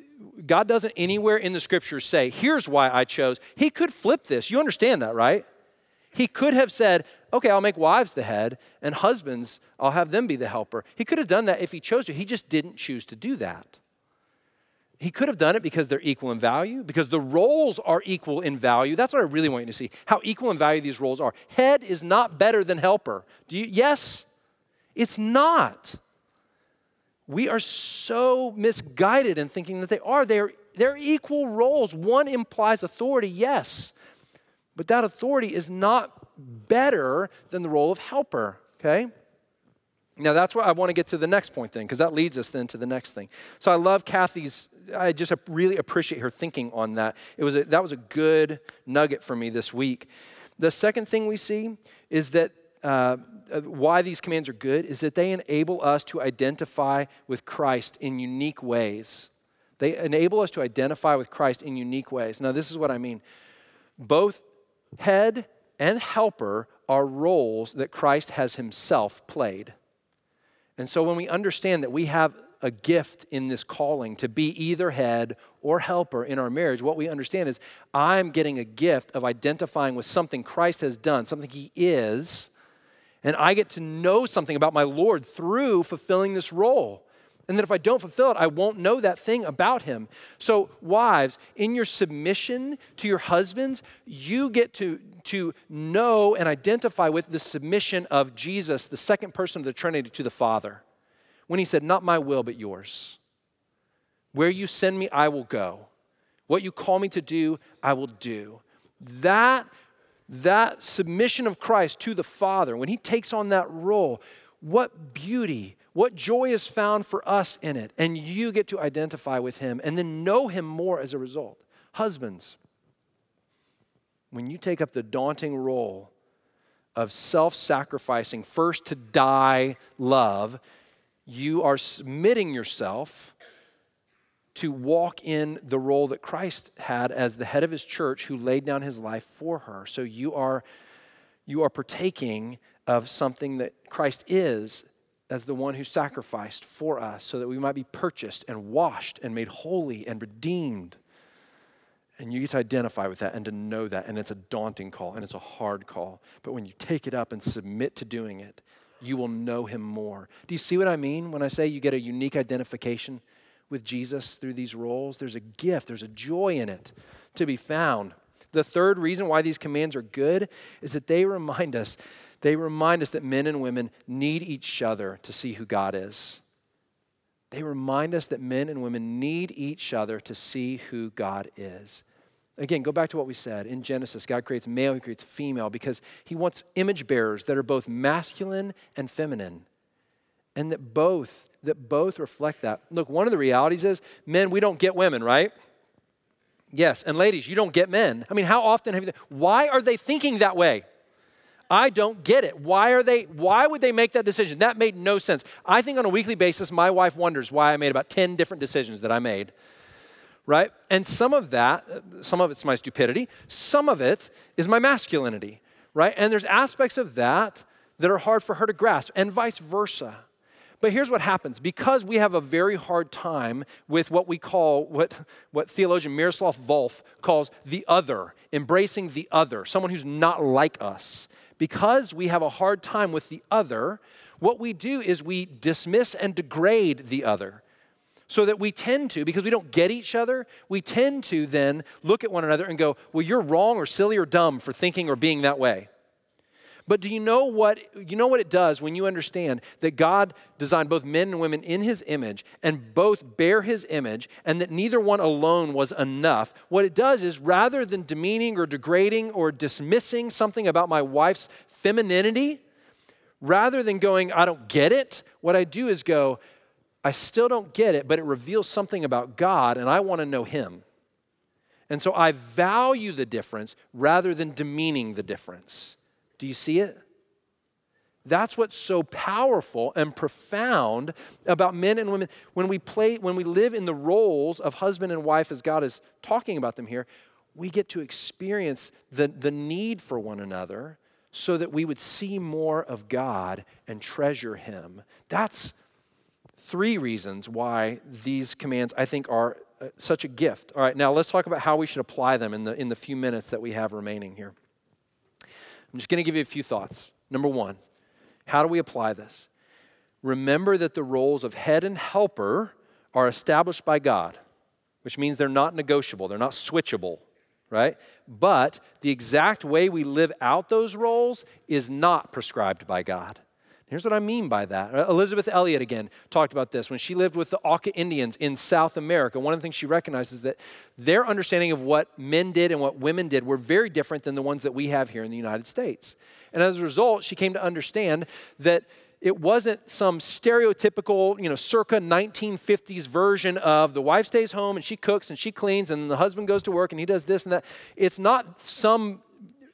God 0.45 0.69
doesn't 0.69 0.93
anywhere 0.95 1.35
in 1.35 1.51
the 1.51 1.59
scriptures 1.59 2.05
say, 2.05 2.29
here's 2.29 2.67
why 2.69 2.89
I 2.89 3.03
chose. 3.03 3.41
He 3.55 3.69
could 3.69 3.93
flip 3.93 4.23
this. 4.23 4.49
You 4.49 4.59
understand 4.59 5.01
that, 5.01 5.13
right? 5.13 5.45
He 6.17 6.25
could 6.25 6.55
have 6.55 6.71
said, 6.71 7.05
okay, 7.31 7.51
I'll 7.51 7.61
make 7.61 7.77
wives 7.77 8.15
the 8.15 8.23
head, 8.23 8.57
and 8.81 8.95
husbands, 8.95 9.59
I'll 9.79 9.91
have 9.91 10.09
them 10.09 10.25
be 10.25 10.35
the 10.35 10.47
helper. 10.47 10.83
He 10.95 11.05
could 11.05 11.19
have 11.19 11.27
done 11.27 11.45
that 11.45 11.61
if 11.61 11.71
he 11.71 11.79
chose 11.79 12.05
to. 12.05 12.13
He 12.13 12.25
just 12.25 12.49
didn't 12.49 12.75
choose 12.75 13.05
to 13.05 13.15
do 13.15 13.35
that. 13.35 13.77
He 14.97 15.11
could 15.11 15.27
have 15.27 15.37
done 15.37 15.55
it 15.55 15.61
because 15.61 15.89
they're 15.89 16.01
equal 16.01 16.31
in 16.31 16.39
value, 16.39 16.81
because 16.81 17.09
the 17.09 17.21
roles 17.21 17.77
are 17.77 18.01
equal 18.03 18.41
in 18.41 18.57
value. 18.57 18.95
That's 18.95 19.13
what 19.13 19.21
I 19.21 19.25
really 19.25 19.47
want 19.47 19.61
you 19.61 19.67
to 19.67 19.73
see 19.73 19.91
how 20.07 20.19
equal 20.23 20.49
in 20.49 20.57
value 20.57 20.81
these 20.81 20.99
roles 20.99 21.21
are. 21.21 21.35
Head 21.49 21.83
is 21.83 22.03
not 22.03 22.39
better 22.39 22.63
than 22.63 22.79
helper. 22.79 23.23
Do 23.47 23.55
you? 23.55 23.67
Yes, 23.69 24.25
it's 24.95 25.19
not. 25.19 25.93
We 27.27 27.47
are 27.47 27.59
so 27.59 28.55
misguided 28.57 29.37
in 29.37 29.49
thinking 29.49 29.81
that 29.81 29.89
they 29.89 29.99
are. 29.99 30.25
They're, 30.25 30.53
they're 30.73 30.97
equal 30.97 31.47
roles. 31.47 31.93
One 31.93 32.27
implies 32.27 32.81
authority, 32.81 33.29
yes, 33.29 33.93
but 34.77 34.87
that 34.87 35.03
authority 35.03 35.53
is 35.53 35.69
not 35.69 36.27
better 36.69 37.29
than 37.49 37.63
the 37.63 37.69
role 37.69 37.91
of 37.91 37.97
helper, 37.97 38.59
okay? 38.79 39.07
Now 40.15 40.33
that's 40.33 40.55
where 40.55 40.63
I 40.63 40.71
want 40.71 40.89
to 40.89 40.93
get 40.93 41.07
to 41.07 41.17
the 41.17 41.27
next 41.27 41.53
point 41.53 41.71
then, 41.71 41.83
because 41.83 41.97
that 41.97 42.13
leads 42.13 42.37
us 42.37 42.51
then 42.51 42.67
to 42.67 42.77
the 42.77 42.85
next 42.85 43.13
thing. 43.13 43.27
So 43.59 43.71
I 43.71 43.75
love 43.75 44.05
Kathy's, 44.05 44.69
I 44.95 45.11
just 45.11 45.33
really 45.49 45.77
appreciate 45.77 46.21
her 46.21 46.29
thinking 46.29 46.71
on 46.73 46.93
that. 46.93 47.17
It 47.37 47.43
was 47.43 47.55
a, 47.55 47.63
that 47.65 47.81
was 47.81 47.91
a 47.91 47.97
good 47.97 48.59
nugget 48.85 49.23
for 49.23 49.35
me 49.35 49.49
this 49.49 49.73
week. 49.73 50.09
The 50.59 50.71
second 50.71 51.07
thing 51.07 51.27
we 51.27 51.37
see 51.37 51.77
is 52.09 52.29
that 52.31 52.51
uh, 52.83 53.17
uh 53.51 53.61
why 53.61 54.03
these 54.03 54.21
commands 54.21 54.47
are 54.47 54.53
good 54.53 54.85
is 54.85 54.99
that 54.99 55.15
they 55.15 55.31
enable 55.31 55.83
us 55.83 56.03
to 56.05 56.21
identify 56.21 57.05
with 57.27 57.45
Christ 57.45 57.97
in 57.99 58.19
unique 58.19 58.61
ways. 58.61 59.29
They 59.79 59.97
enable 59.97 60.39
us 60.39 60.51
to 60.51 60.61
identify 60.61 61.15
with 61.15 61.29
Christ 61.29 61.61
in 61.61 61.77
unique 61.77 62.11
ways. 62.11 62.41
Now, 62.41 62.51
this 62.51 62.71
is 62.71 62.77
what 62.77 62.91
I 62.91 62.97
mean. 62.97 63.21
Both 63.99 64.41
Head 64.99 65.47
and 65.79 65.99
helper 65.99 66.67
are 66.89 67.05
roles 67.05 67.73
that 67.73 67.91
Christ 67.91 68.31
has 68.31 68.55
himself 68.55 69.25
played. 69.27 69.73
And 70.77 70.89
so 70.89 71.03
when 71.03 71.15
we 71.15 71.27
understand 71.27 71.83
that 71.83 71.91
we 71.91 72.05
have 72.05 72.33
a 72.61 72.71
gift 72.71 73.25
in 73.29 73.47
this 73.47 73.63
calling 73.63 74.15
to 74.15 74.27
be 74.27 74.49
either 74.49 74.91
head 74.91 75.35
or 75.61 75.79
helper 75.79 76.23
in 76.23 76.39
our 76.39 76.49
marriage, 76.49 76.81
what 76.81 76.97
we 76.97 77.07
understand 77.07 77.49
is 77.49 77.59
I'm 77.93 78.31
getting 78.31 78.57
a 78.57 78.63
gift 78.63 79.11
of 79.11 79.23
identifying 79.23 79.95
with 79.95 80.05
something 80.05 80.43
Christ 80.43 80.81
has 80.81 80.97
done, 80.97 81.25
something 81.25 81.49
he 81.49 81.71
is, 81.75 82.49
and 83.23 83.35
I 83.35 83.53
get 83.53 83.69
to 83.71 83.81
know 83.81 84.25
something 84.25 84.55
about 84.55 84.73
my 84.73 84.83
Lord 84.83 85.25
through 85.25 85.83
fulfilling 85.83 86.33
this 86.33 86.53
role. 86.53 87.06
And 87.47 87.57
that 87.57 87.63
if 87.63 87.71
I 87.71 87.77
don't 87.77 88.01
fulfill 88.01 88.31
it, 88.31 88.37
I 88.37 88.47
won't 88.47 88.77
know 88.77 88.99
that 88.99 89.17
thing 89.17 89.45
about 89.45 89.83
him. 89.83 90.09
So, 90.37 90.69
wives, 90.81 91.39
in 91.55 91.75
your 91.75 91.85
submission 91.85 92.77
to 92.97 93.07
your 93.07 93.19
husbands, 93.19 93.83
you 94.05 94.49
get 94.49 94.73
to, 94.75 94.99
to 95.25 95.53
know 95.69 96.35
and 96.35 96.47
identify 96.47 97.07
with 97.07 97.29
the 97.29 97.39
submission 97.39 98.05
of 98.07 98.35
Jesus, 98.35 98.87
the 98.87 98.97
second 98.97 99.33
person 99.33 99.61
of 99.61 99.65
the 99.65 99.71
Trinity, 99.71 100.09
to 100.09 100.23
the 100.23 100.29
Father. 100.29 100.83
When 101.47 101.59
he 101.59 101.65
said, 101.65 101.83
Not 101.83 102.03
my 102.03 102.19
will, 102.19 102.43
but 102.43 102.59
yours. 102.59 103.17
Where 104.33 104.49
you 104.49 104.67
send 104.67 104.99
me, 104.99 105.07
I 105.09 105.29
will 105.29 105.45
go. 105.45 105.87
What 106.47 106.63
you 106.63 106.71
call 106.71 106.99
me 106.99 107.07
to 107.09 107.21
do, 107.21 107.59
I 107.81 107.93
will 107.93 108.07
do. 108.07 108.61
That, 108.99 109.67
that 110.27 110.83
submission 110.83 111.47
of 111.47 111.59
Christ 111.59 111.99
to 112.01 112.13
the 112.13 112.23
Father, 112.23 112.75
when 112.75 112.89
he 112.89 112.97
takes 112.97 113.31
on 113.31 113.49
that 113.49 113.69
role, 113.71 114.21
what 114.59 115.13
beauty 115.13 115.77
what 115.97 116.13
joy 116.13 116.51
is 116.51 116.67
found 116.67 117.07
for 117.07 117.27
us 117.27 117.57
in 117.63 117.75
it? 117.75 117.91
And 117.97 118.15
you 118.15 118.51
get 118.51 118.67
to 118.67 118.79
identify 118.79 119.39
with 119.39 119.57
him 119.57 119.81
and 119.83 119.97
then 119.97 120.23
know 120.23 120.47
him 120.47 120.63
more 120.63 120.99
as 120.99 121.15
a 121.15 121.17
result. 121.17 121.59
Husbands, 121.93 122.55
when 124.29 124.45
you 124.45 124.59
take 124.59 124.79
up 124.79 124.93
the 124.93 125.01
daunting 125.01 125.55
role 125.55 126.11
of 126.95 127.11
self 127.11 127.55
sacrificing, 127.55 128.43
first 128.43 128.85
to 128.85 128.95
die 128.95 129.75
love, 129.97 130.59
you 131.25 131.63
are 131.63 131.79
submitting 131.79 132.53
yourself 132.53 133.35
to 134.53 134.71
walk 134.71 135.23
in 135.23 135.59
the 135.63 135.79
role 135.79 136.07
that 136.09 136.21
Christ 136.21 136.69
had 136.77 137.11
as 137.11 137.37
the 137.37 137.45
head 137.45 137.63
of 137.63 137.71
his 137.71 137.83
church 137.83 138.25
who 138.25 138.37
laid 138.37 138.65
down 138.65 138.83
his 138.83 138.99
life 138.99 139.23
for 139.23 139.57
her. 139.59 139.87
So 139.87 140.03
you 140.03 140.35
are 140.35 140.63
you 141.47 141.63
are 141.63 141.71
partaking 141.71 142.59
of 142.85 143.09
something 143.09 143.57
that 143.57 143.73
Christ 143.89 144.23
is 144.27 144.83
as 145.29 145.45
the 145.45 145.55
one 145.55 145.75
who 145.75 145.83
sacrificed 145.83 146.63
for 146.63 146.99
us 146.99 147.23
so 147.23 147.39
that 147.39 147.47
we 147.47 147.59
might 147.59 147.75
be 147.75 147.85
purchased 147.91 148.45
and 148.47 148.67
washed 148.71 149.19
and 149.21 149.35
made 149.35 149.47
holy 149.47 150.07
and 150.07 150.21
redeemed. 150.21 150.95
And 152.17 152.33
you 152.33 152.39
get 152.39 152.51
to 152.51 152.57
identify 152.57 153.07
with 153.07 153.19
that 153.19 153.35
and 153.35 153.45
to 153.45 153.51
know 153.51 153.87
that. 153.87 154.07
And 154.07 154.17
it's 154.17 154.31
a 154.31 154.35
daunting 154.35 154.89
call 154.89 155.13
and 155.13 155.23
it's 155.23 155.33
a 155.33 155.39
hard 155.39 155.85
call. 155.85 156.21
But 156.43 156.53
when 156.53 156.65
you 156.65 156.73
take 156.79 157.07
it 157.07 157.13
up 157.13 157.31
and 157.31 157.43
submit 157.43 157.95
to 157.97 158.05
doing 158.05 158.39
it, 158.39 158.61
you 159.01 159.17
will 159.17 159.27
know 159.27 159.65
him 159.65 159.81
more. 159.81 160.29
Do 160.47 160.55
you 160.55 160.59
see 160.59 160.77
what 160.77 160.87
I 160.87 160.95
mean 160.95 161.31
when 161.31 161.41
I 161.41 161.49
say 161.49 161.67
you 161.67 161.79
get 161.79 161.93
a 161.93 161.99
unique 161.99 162.35
identification 162.35 163.21
with 163.69 163.83
Jesus 163.83 164.35
through 164.35 164.53
these 164.53 164.73
roles? 164.73 165.17
There's 165.17 165.35
a 165.35 165.39
gift, 165.39 165.87
there's 165.87 166.03
a 166.03 166.07
joy 166.07 166.55
in 166.55 166.69
it 166.69 166.91
to 167.35 167.45
be 167.45 167.57
found. 167.57 168.13
The 168.53 168.63
third 168.63 168.97
reason 168.97 169.27
why 169.27 169.41
these 169.41 169.57
commands 169.57 169.95
are 169.95 170.01
good 170.01 170.49
is 170.81 170.93
that 170.93 171.07
they 171.07 171.25
remind 171.25 171.75
us 171.75 171.97
they 172.41 172.55
remind 172.55 173.01
us 173.01 173.09
that 173.11 173.23
men 173.23 173.47
and 173.47 173.61
women 173.61 173.89
need 174.07 174.43
each 174.43 174.81
other 174.81 175.19
to 175.23 175.33
see 175.33 175.53
who 175.53 175.65
God 175.65 175.95
is. 175.95 176.41
They 177.49 177.63
remind 177.63 178.13
us 178.13 178.25
that 178.27 178.41
men 178.41 178.69
and 178.69 178.81
women 178.81 179.19
need 179.19 179.53
each 179.55 179.93
other 179.93 180.19
to 180.19 180.35
see 180.35 180.77
who 180.89 181.11
God 181.11 181.49
is. 181.55 182.03
Again, 182.57 182.81
go 182.81 182.91
back 182.91 183.09
to 183.09 183.17
what 183.17 183.27
we 183.27 183.33
said. 183.33 183.67
In 183.67 183.83
Genesis, 183.83 184.25
God 184.25 184.43
creates 184.43 184.67
male, 184.67 184.93
He 184.93 184.99
creates 184.99 185.23
female 185.23 185.69
because 185.69 186.01
He 186.25 186.35
wants 186.35 186.63
image 186.75 187.07
bearers 187.07 187.45
that 187.45 187.57
are 187.57 187.63
both 187.63 187.87
masculine 187.87 188.73
and 188.95 189.09
feminine. 189.09 189.65
And 190.55 190.71
that 190.71 190.93
both, 190.93 191.49
that 191.63 191.87
both 191.87 192.19
reflect 192.19 192.61
that. 192.63 192.81
Look, 192.89 193.09
one 193.09 193.27
of 193.27 193.31
the 193.31 193.37
realities 193.37 193.83
is 193.83 194.01
men, 194.25 194.49
we 194.49 194.59
don't 194.59 194.79
get 194.79 194.95
women, 194.95 195.23
right? 195.23 195.51
Yes, 196.71 197.03
and 197.03 197.17
ladies, 197.17 197.47
you 197.47 197.55
don't 197.55 197.71
get 197.71 197.89
men. 197.89 198.25
I 198.29 198.33
mean, 198.33 198.45
how 198.45 198.61
often 198.61 198.93
have 198.93 199.05
you, 199.05 199.13
why 199.29 199.67
are 199.67 199.81
they 199.81 199.95
thinking 199.95 200.39
that 200.39 200.55
way? 200.57 200.83
I 201.69 201.89
don't 201.89 202.23
get 202.23 202.43
it. 202.43 202.59
Why 202.59 202.91
are 202.91 203.03
they 203.03 203.23
why 203.23 203.67
would 203.67 203.81
they 203.81 203.91
make 203.91 204.13
that 204.13 204.25
decision? 204.25 204.59
That 204.59 204.77
made 204.77 204.95
no 204.95 205.17
sense. 205.17 205.43
I 205.65 205.81
think 205.81 205.97
on 205.97 206.05
a 206.05 206.09
weekly 206.09 206.35
basis 206.35 206.71
my 206.71 206.89
wife 206.89 207.15
wonders 207.17 207.51
why 207.51 207.73
I 207.73 207.77
made 207.77 207.91
about 207.91 208.09
10 208.09 208.35
different 208.35 208.61
decisions 208.61 209.01
that 209.01 209.11
I 209.11 209.19
made. 209.19 209.51
Right? 210.45 210.71
And 210.89 211.05
some 211.05 211.33
of 211.33 211.49
that, 211.49 211.85
some 212.21 212.39
of 212.39 212.51
it's 212.51 212.63
my 212.63 212.75
stupidity, 212.75 213.27
some 213.49 213.89
of 213.89 213.99
it 213.99 214.29
is 214.55 214.65
my 214.65 214.79
masculinity, 214.79 215.59
right? 215.93 216.13
And 216.15 216.31
there's 216.31 216.45
aspects 216.45 216.97
of 216.97 217.15
that 217.15 217.65
that 217.99 218.09
are 218.09 218.19
hard 218.19 218.43
for 218.43 218.55
her 218.55 218.65
to 218.65 218.71
grasp 218.71 219.11
and 219.13 219.29
vice 219.29 219.57
versa. 219.57 220.23
But 220.79 220.93
here's 220.93 221.09
what 221.09 221.21
happens 221.21 221.59
because 221.59 222.05
we 222.05 222.17
have 222.17 222.33
a 222.33 222.39
very 222.39 222.75
hard 222.75 223.11
time 223.11 223.65
with 223.89 224.11
what 224.11 224.27
we 224.27 224.37
call, 224.37 224.85
what, 224.85 225.25
what 225.51 225.69
theologian 225.69 226.15
Miroslav 226.15 226.55
Volf 226.55 227.01
calls 227.21 227.49
the 227.65 227.83
other, 227.87 228.35
embracing 228.53 229.09
the 229.09 229.27
other, 229.31 229.65
someone 229.65 229.91
who's 229.91 230.05
not 230.05 230.43
like 230.43 230.77
us 230.79 231.27
because 231.57 232.13
we 232.13 232.27
have 232.27 232.41
a 232.41 232.49
hard 232.49 232.83
time 232.83 233.11
with 233.11 233.29
the 233.29 233.43
other, 233.49 233.99
what 234.39 234.59
we 234.59 234.73
do 234.73 235.01
is 235.01 235.23
we 235.23 235.45
dismiss 235.45 236.15
and 236.15 236.35
degrade 236.35 237.07
the 237.07 237.23
other. 237.23 237.63
So 238.29 238.43
that 238.45 238.59
we 238.59 238.73
tend 238.73 239.11
to, 239.11 239.23
because 239.23 239.43
we 239.43 239.49
don't 239.49 239.71
get 239.71 239.89
each 239.89 240.13
other, 240.13 240.45
we 240.67 240.81
tend 240.81 241.23
to 241.25 241.45
then 241.45 241.83
look 242.03 242.25
at 242.25 242.31
one 242.31 242.43
another 242.43 242.65
and 242.65 242.77
go, 242.77 242.97
well, 243.13 243.21
you're 243.21 243.41
wrong 243.41 243.77
or 243.77 243.85
silly 243.85 244.17
or 244.17 244.25
dumb 244.25 244.59
for 244.59 244.73
thinking 244.73 245.09
or 245.09 245.15
being 245.15 245.43
that 245.43 245.57
way. 245.57 245.87
But 246.87 247.01
do 247.01 247.09
you 247.09 247.19
know 247.19 247.45
what 247.45 247.79
you 248.09 248.15
know 248.15 248.27
what 248.27 248.39
it 248.39 248.49
does 248.49 248.81
when 248.81 248.95
you 248.95 249.05
understand 249.05 249.61
that 249.81 249.97
God 249.97 250.33
designed 250.57 250.89
both 250.89 251.03
men 251.03 251.29
and 251.29 251.39
women 251.39 251.61
in 251.63 251.81
his 251.81 252.03
image 252.07 252.45
and 252.63 252.93
both 252.93 253.35
bear 253.35 253.61
his 253.61 253.85
image 253.89 254.29
and 254.45 254.61
that 254.61 254.71
neither 254.71 254.99
one 254.99 255.19
alone 255.19 255.73
was 255.73 255.91
enough? 255.91 256.53
What 256.69 256.85
it 256.85 256.95
does 256.95 257.23
is 257.23 257.39
rather 257.39 257.85
than 257.85 258.03
demeaning 258.03 258.57
or 258.57 258.65
degrading 258.65 259.31
or 259.31 259.51
dismissing 259.51 260.29
something 260.29 260.65
about 260.65 260.87
my 260.87 261.01
wife's 261.01 261.49
femininity, 261.67 262.61
rather 263.41 263.83
than 263.83 263.99
going 263.99 264.31
I 264.31 264.45
don't 264.45 264.69
get 264.69 264.93
it, 264.93 265.23
what 265.41 265.57
I 265.57 265.65
do 265.65 265.89
is 265.89 266.03
go 266.03 266.39
I 267.03 267.11
still 267.11 267.49
don't 267.49 267.73
get 267.73 267.95
it, 267.95 268.07
but 268.07 268.17
it 268.17 268.23
reveals 268.23 268.67
something 268.67 269.03
about 269.03 269.35
God 269.35 269.77
and 269.77 269.89
I 269.89 269.99
want 269.99 270.19
to 270.19 270.25
know 270.25 270.45
him. 270.45 270.83
And 271.89 272.01
so 272.01 272.13
I 272.13 272.31
value 272.31 273.11
the 273.11 273.25
difference 273.25 273.75
rather 273.93 274.33
than 274.33 274.53
demeaning 274.53 275.15
the 275.15 275.23
difference. 275.23 275.96
Do 276.37 276.47
you 276.47 276.53
see 276.53 276.79
it? 276.79 276.97
That's 278.25 278.57
what's 278.57 278.75
so 278.75 279.03
powerful 279.03 279.93
and 279.95 280.13
profound 280.13 281.13
about 281.45 281.73
men 281.73 281.97
and 281.97 282.11
women. 282.11 282.27
When 282.53 282.67
we 282.67 282.77
play, 282.77 283.17
when 283.17 283.37
we 283.37 283.45
live 283.45 283.73
in 283.73 283.85
the 283.85 283.95
roles 283.95 284.59
of 284.59 284.75
husband 284.75 285.13
and 285.13 285.23
wife 285.23 285.51
as 285.51 285.61
God 285.61 285.83
is 285.83 286.01
talking 286.21 286.57
about 286.57 286.75
them 286.75 286.87
here, 286.87 287.07
we 287.55 287.69
get 287.69 287.87
to 287.89 288.01
experience 288.01 288.91
the, 289.11 289.29
the 289.29 289.49
need 289.49 290.01
for 290.01 290.19
one 290.19 290.41
another 290.41 290.99
so 291.31 291.57
that 291.57 291.71
we 291.71 291.85
would 291.85 291.99
see 291.99 292.37
more 292.37 292.83
of 292.83 293.07
God 293.07 293.63
and 293.87 294.01
treasure 294.01 294.55
Him. 294.55 295.03
That's 295.29 295.73
three 296.57 296.97
reasons 296.97 297.47
why 297.47 297.99
these 298.05 298.55
commands, 298.55 298.93
I 298.97 299.05
think, 299.05 299.29
are 299.29 299.57
uh, 299.79 299.87
such 299.95 300.23
a 300.23 300.27
gift. 300.27 300.73
All 300.75 300.81
right, 300.81 300.97
now 300.97 301.13
let's 301.13 301.31
talk 301.31 301.45
about 301.45 301.61
how 301.61 301.77
we 301.77 301.87
should 301.87 302.01
apply 302.01 302.37
them 302.37 302.53
in 302.53 302.65
the, 302.65 302.79
in 302.79 302.89
the 302.89 302.95
few 302.95 303.15
minutes 303.15 303.49
that 303.51 303.61
we 303.61 303.71
have 303.71 303.93
remaining 303.93 304.35
here. 304.35 304.53
I'm 305.91 305.99
just 305.99 306.09
going 306.09 306.17
to 306.17 306.23
give 306.23 306.35
you 306.35 306.41
a 306.41 306.45
few 306.45 306.63
thoughts. 306.63 307.11
Number 307.29 307.47
one, 307.47 307.77
how 308.45 308.61
do 308.61 308.67
we 308.67 308.79
apply 308.79 309.13
this? 309.13 309.47
Remember 310.21 310.77
that 310.77 310.93
the 310.93 311.03
roles 311.03 311.43
of 311.43 311.53
head 311.53 311.83
and 311.83 311.97
helper 311.97 312.73
are 313.13 313.27
established 313.27 313.85
by 313.85 313.99
God, 313.99 314.37
which 315.03 315.17
means 315.17 315.37
they're 315.37 315.49
not 315.49 315.75
negotiable, 315.75 316.27
they're 316.27 316.37
not 316.37 316.51
switchable, 316.51 317.19
right? 317.69 317.97
But 318.27 318.79
the 319.01 319.11
exact 319.11 319.63
way 319.63 319.89
we 319.89 320.03
live 320.03 320.31
out 320.41 320.69
those 320.69 320.95
roles 320.95 321.45
is 321.67 321.89
not 321.89 322.31
prescribed 322.31 322.87
by 322.87 323.03
God. 323.03 323.39
Here's 323.89 324.03
what 324.03 324.11
I 324.13 324.19
mean 324.19 324.49
by 324.49 324.65
that. 324.65 324.93
Uh, 324.93 325.05
Elizabeth 325.09 325.37
Elisabeth 325.37 325.53
Elliot 325.53 325.81
again 325.81 326.09
talked 326.29 326.51
about 326.51 326.71
this 326.71 326.89
when 326.89 326.99
she 326.99 327.15
lived 327.15 327.35
with 327.35 327.49
the 327.49 327.57
Auca 327.59 327.93
Indians 327.95 328.35
in 328.37 328.55
South 328.55 328.97
America. 328.97 329.39
One 329.39 329.53
of 329.53 329.59
the 329.59 329.61
things 329.61 329.75
she 329.75 329.85
recognized 329.85 330.33
is 330.33 330.41
that 330.41 330.59
their 330.97 331.25
understanding 331.25 331.71
of 331.71 331.81
what 331.81 332.17
men 332.17 332.51
did 332.51 332.71
and 332.71 332.81
what 332.81 332.97
women 332.97 333.27
did 333.27 333.45
were 333.45 333.57
very 333.57 333.89
different 333.89 334.23
than 334.23 334.35
the 334.35 334.41
ones 334.41 334.63
that 334.63 334.73
we 334.73 334.87
have 334.87 335.11
here 335.11 335.23
in 335.23 335.31
the 335.31 335.37
United 335.37 335.67
States. 335.67 336.15
And 336.53 336.63
as 336.63 336.77
a 336.77 336.83
result, 336.83 337.23
she 337.23 337.35
came 337.35 337.53
to 337.53 337.63
understand 337.63 338.25
that 338.59 338.83
it 339.21 339.39
wasn't 339.39 339.89
some 339.89 340.19
stereotypical, 340.19 341.41
you 341.41 341.49
know, 341.49 341.55
circa 341.55 341.99
1950s 341.99 343.07
version 343.07 343.57
of 343.57 343.93
the 343.93 344.01
wife 344.01 344.27
stays 344.27 344.51
home 344.51 344.75
and 344.75 344.85
she 344.85 344.95
cooks 344.95 345.29
and 345.29 345.39
she 345.39 345.51
cleans 345.51 345.89
and 345.89 346.11
the 346.11 346.17
husband 346.17 346.47
goes 346.47 346.61
to 346.63 346.71
work 346.71 346.91
and 346.91 346.99
he 346.99 347.05
does 347.05 347.25
this 347.25 347.43
and 347.43 347.53
that. 347.53 347.65
It's 347.95 348.19
not 348.19 348.61
some 348.61 349.21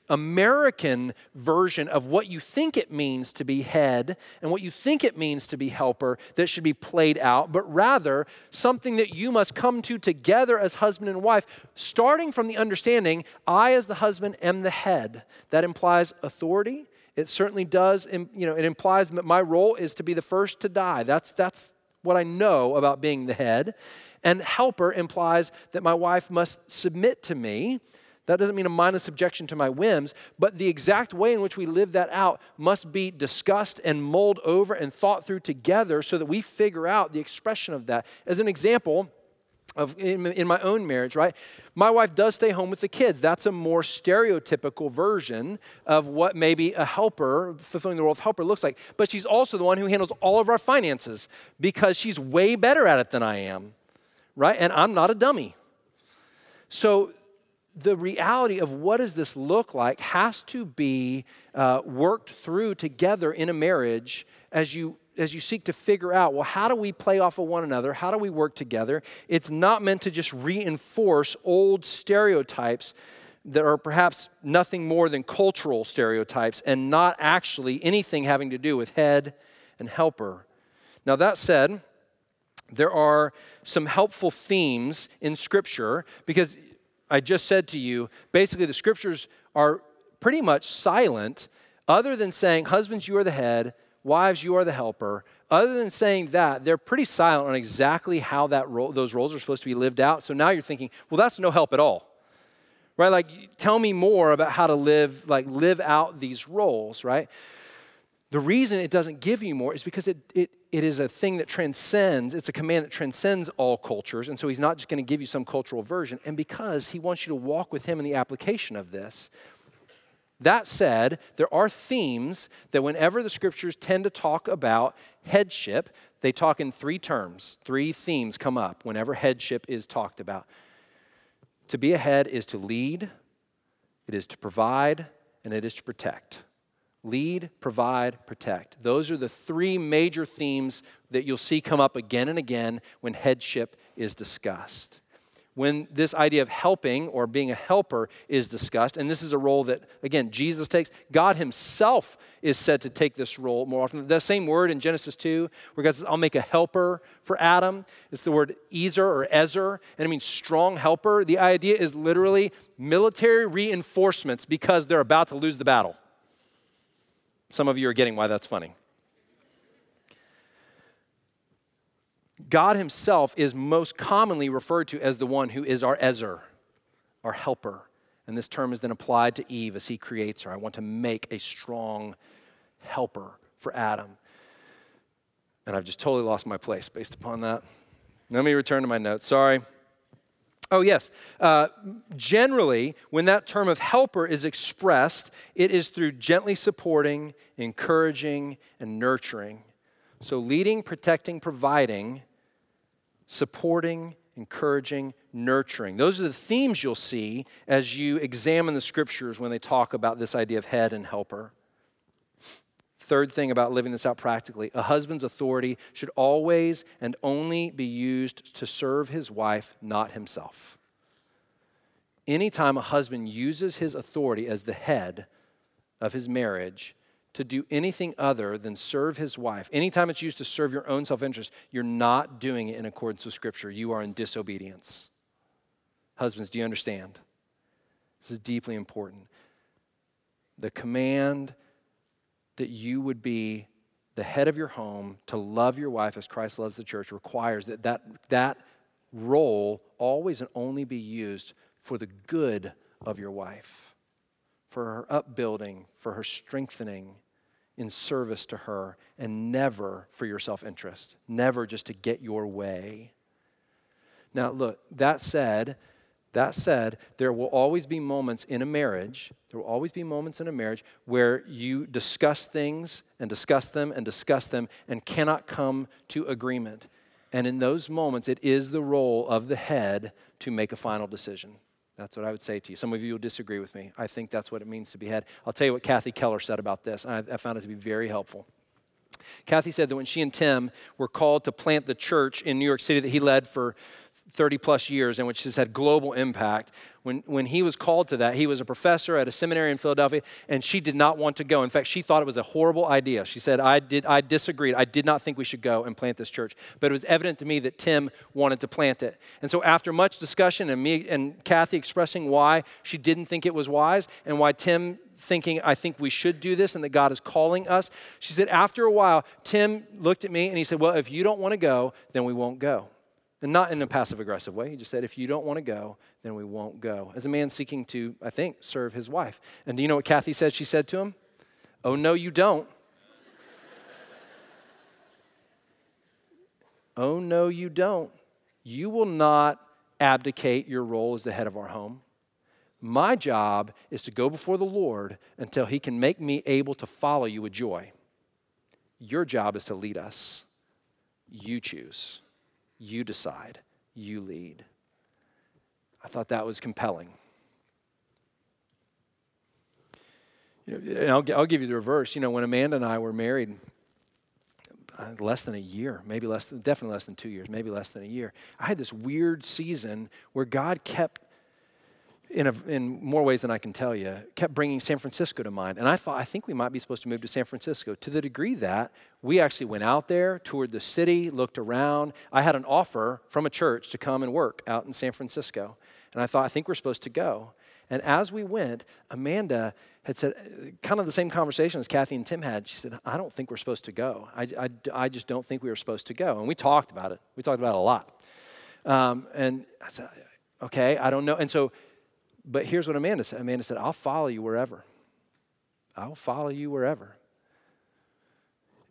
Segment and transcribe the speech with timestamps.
[0.10, 5.04] American version of what you think it means to be head and what you think
[5.04, 9.32] it means to be helper that should be played out, but rather something that you
[9.32, 11.46] must come to together as husband and wife,
[11.76, 15.24] starting from the understanding I, as the husband, am the head.
[15.50, 16.86] That implies authority.
[17.16, 20.60] It certainly does, you know, it implies that my role is to be the first
[20.62, 21.04] to die.
[21.04, 21.70] That's, that's
[22.02, 23.76] what I know about being the head.
[24.24, 27.82] And helper implies that my wife must submit to me
[28.26, 31.58] That doesn't mean a mindless subjection to my whims, but the exact way in which
[31.58, 36.18] we live that out must be discussed and mulled over and thought through together so
[36.18, 38.06] that we figure out the expression of that.
[38.26, 39.12] As an example,
[39.76, 41.36] of in, in, my own marriage, right?
[41.74, 43.20] My wife does stay home with the kids.
[43.20, 48.44] That's a more stereotypical version of what maybe a helper, fulfilling the role of helper,
[48.44, 48.78] looks like.
[48.98, 51.28] But she's also the one who handles all of our finances
[51.60, 53.74] because she's way better at it than I am,
[54.36, 54.56] right?
[54.60, 55.56] And I'm not a dummy.
[56.70, 57.12] So
[57.76, 63.32] the reality of what does this look like has to be uh, worked through together
[63.32, 66.92] in a marriage as you as you seek to figure out well how do we
[66.92, 67.94] play off of one another?
[67.94, 69.02] How do we work together?
[69.28, 72.94] It's not meant to just reinforce old stereotypes
[73.46, 78.78] that are perhaps nothing more than cultural stereotypes and not actually anything having to do
[78.78, 79.34] with head
[79.80, 80.46] and helper.
[81.06, 81.82] Now that said
[82.72, 86.58] there are some helpful themes in scripture because
[87.10, 89.82] I just said to you, basically the scriptures are
[90.20, 91.48] pretty much silent,
[91.88, 93.74] other than saying, Husbands, you are the head,
[94.04, 95.24] wives, you are the helper.
[95.52, 99.40] Other than saying that, they're pretty silent on exactly how that role, those roles are
[99.40, 100.24] supposed to be lived out.
[100.24, 102.10] So now you're thinking, well, that's no help at all.
[102.98, 103.10] Right?
[103.10, 107.30] Like, tell me more about how to live, like, live out these roles, right?
[108.34, 111.38] The reason it doesn't give you more is because it, it, it is a thing
[111.38, 114.28] that transcends, it's a command that transcends all cultures.
[114.28, 116.20] And so he's not just going to give you some cultural version.
[116.26, 119.30] And because he wants you to walk with him in the application of this.
[120.42, 126.32] That said, there are themes that whenever the scriptures tend to talk about headship, they
[126.32, 127.60] talk in three terms.
[127.64, 130.48] Three themes come up whenever headship is talked about.
[131.68, 133.12] To be a head is to lead,
[134.08, 135.06] it is to provide,
[135.46, 136.42] and it is to protect.
[137.04, 138.82] Lead, provide, protect.
[138.82, 143.14] Those are the three major themes that you'll see come up again and again when
[143.14, 145.02] headship is discussed.
[145.56, 149.38] When this idea of helping or being a helper is discussed, and this is a
[149.38, 154.08] role that, again, Jesus takes, God Himself is said to take this role more often.
[154.08, 157.86] The same word in Genesis 2, where God says, I'll make a helper for Adam.
[158.12, 161.24] It's the word Ezer or Ezer, and it means strong helper.
[161.24, 165.98] The idea is literally military reinforcements because they're about to lose the battle.
[167.54, 168.74] Some of you are getting why that's funny.
[172.50, 176.42] God Himself is most commonly referred to as the one who is our Ezer,
[177.24, 177.84] our helper.
[178.26, 180.52] And this term is then applied to Eve as He creates her.
[180.52, 182.16] I want to make a strong
[182.80, 184.18] helper for Adam.
[185.68, 187.62] And I've just totally lost my place based upon that.
[188.32, 189.28] Let me return to my notes.
[189.28, 189.62] Sorry.
[190.74, 191.12] Oh, yes.
[191.40, 191.68] Uh,
[192.16, 198.98] generally, when that term of helper is expressed, it is through gently supporting, encouraging, and
[198.98, 199.66] nurturing.
[200.20, 202.24] So, leading, protecting, providing,
[203.28, 205.98] supporting, encouraging, nurturing.
[205.98, 210.18] Those are the themes you'll see as you examine the scriptures when they talk about
[210.18, 211.52] this idea of head and helper.
[213.04, 217.84] Third thing about living this out practically a husband's authority should always and only be
[217.84, 220.78] used to serve his wife, not himself.
[222.26, 225.28] Anytime a husband uses his authority as the head
[226.00, 226.96] of his marriage
[227.34, 231.04] to do anything other than serve his wife, anytime it's used to serve your own
[231.04, 233.70] self interest, you're not doing it in accordance with Scripture.
[233.70, 235.12] You are in disobedience.
[236.16, 237.20] Husbands, do you understand?
[238.22, 239.24] This is deeply important.
[240.58, 241.54] The command
[242.58, 243.68] that you would be
[244.16, 247.66] the head of your home, to love your wife as Christ loves the church, requires
[247.66, 248.58] that that, that
[249.12, 252.74] role always and only be used for the good
[253.06, 253.96] of your wife,
[254.70, 257.16] for her upbuilding, for her strengthening
[257.76, 262.46] in service to her, and never for your self interest, never just to get your
[262.46, 263.14] way.
[264.34, 265.78] Now, look, that said,
[266.34, 270.42] that said, there will always be moments in a marriage, there will always be moments
[270.42, 275.48] in a marriage where you discuss things and discuss them and discuss them and cannot
[275.48, 276.88] come to agreement.
[277.32, 281.08] And in those moments, it is the role of the head to make a final
[281.08, 281.56] decision.
[281.98, 282.76] That's what I would say to you.
[282.76, 283.92] Some of you will disagree with me.
[283.98, 285.26] I think that's what it means to be head.
[285.46, 287.06] I'll tell you what Kathy Keller said about this.
[287.06, 288.48] I, I found it to be very helpful.
[289.46, 292.66] Kathy said that when she and Tim were called to plant the church in New
[292.66, 293.76] York City that he led for
[294.34, 296.72] 30 plus years and which has had global impact.
[297.04, 299.78] When, when he was called to that, he was a professor at a seminary in
[299.78, 301.62] Philadelphia, and she did not want to go.
[301.64, 303.26] In fact, she thought it was a horrible idea.
[303.26, 304.74] She said, I, did, I disagreed.
[304.74, 306.56] I did not think we should go and plant this church.
[306.80, 309.20] But it was evident to me that Tim wanted to plant it.
[309.42, 313.54] And so, after much discussion and me and Kathy expressing why she didn't think it
[313.54, 317.12] was wise and why Tim thinking, I think we should do this and that God
[317.12, 317.90] is calling us.
[318.20, 321.24] She said, after a while, Tim looked at me and he said, Well, if you
[321.24, 322.88] don't want to go, then we won't go.
[323.44, 324.70] And not in a passive aggressive way.
[324.70, 327.12] He just said, if you don't want to go, then we won't go.
[327.14, 329.42] As a man seeking to, I think, serve his wife.
[329.66, 331.16] And do you know what Kathy said she said to him?
[331.84, 332.66] Oh, no, you don't.
[336.98, 338.10] oh, no, you don't.
[338.64, 339.60] You will not
[340.00, 342.02] abdicate your role as the head of our home.
[342.80, 346.86] My job is to go before the Lord until He can make me able to
[346.86, 347.92] follow you with joy.
[349.00, 350.46] Your job is to lead us.
[351.30, 352.22] You choose,
[352.84, 353.60] you decide,
[353.96, 354.66] you lead.
[356.04, 357.10] I thought that was compelling.
[360.66, 362.16] You know, and I'll, I'll give you the reverse.
[362.16, 363.56] You know, when Amanda and I were married,
[364.98, 367.90] uh, less than a year, maybe less than, definitely less than two years, maybe less
[367.90, 371.22] than a year, I had this weird season where God kept
[372.34, 375.52] in, a, in more ways than I can tell you, kept bringing San Francisco to
[375.52, 375.78] mind.
[375.78, 378.10] And I thought, I think we might be supposed to move to San Francisco to
[378.10, 382.14] the degree that we actually went out there, toured the city, looked around.
[382.32, 385.78] I had an offer from a church to come and work out in San Francisco.
[386.14, 387.54] And I thought, I think we're supposed to go.
[387.90, 389.74] And as we went, Amanda
[390.04, 390.34] had said,
[390.82, 392.68] kind of the same conversation as Kathy and Tim had.
[392.68, 394.30] She said, I don't think we're supposed to go.
[394.36, 396.40] I, I, I just don't think we were supposed to go.
[396.40, 397.20] And we talked about it.
[397.36, 398.10] We talked about it a lot.
[398.86, 400.10] Um, and I said,
[400.62, 401.36] okay, I don't know.
[401.36, 401.72] And so
[402.46, 404.86] but here's what Amanda said Amanda said, I'll follow you wherever.
[405.96, 407.18] I'll follow you wherever.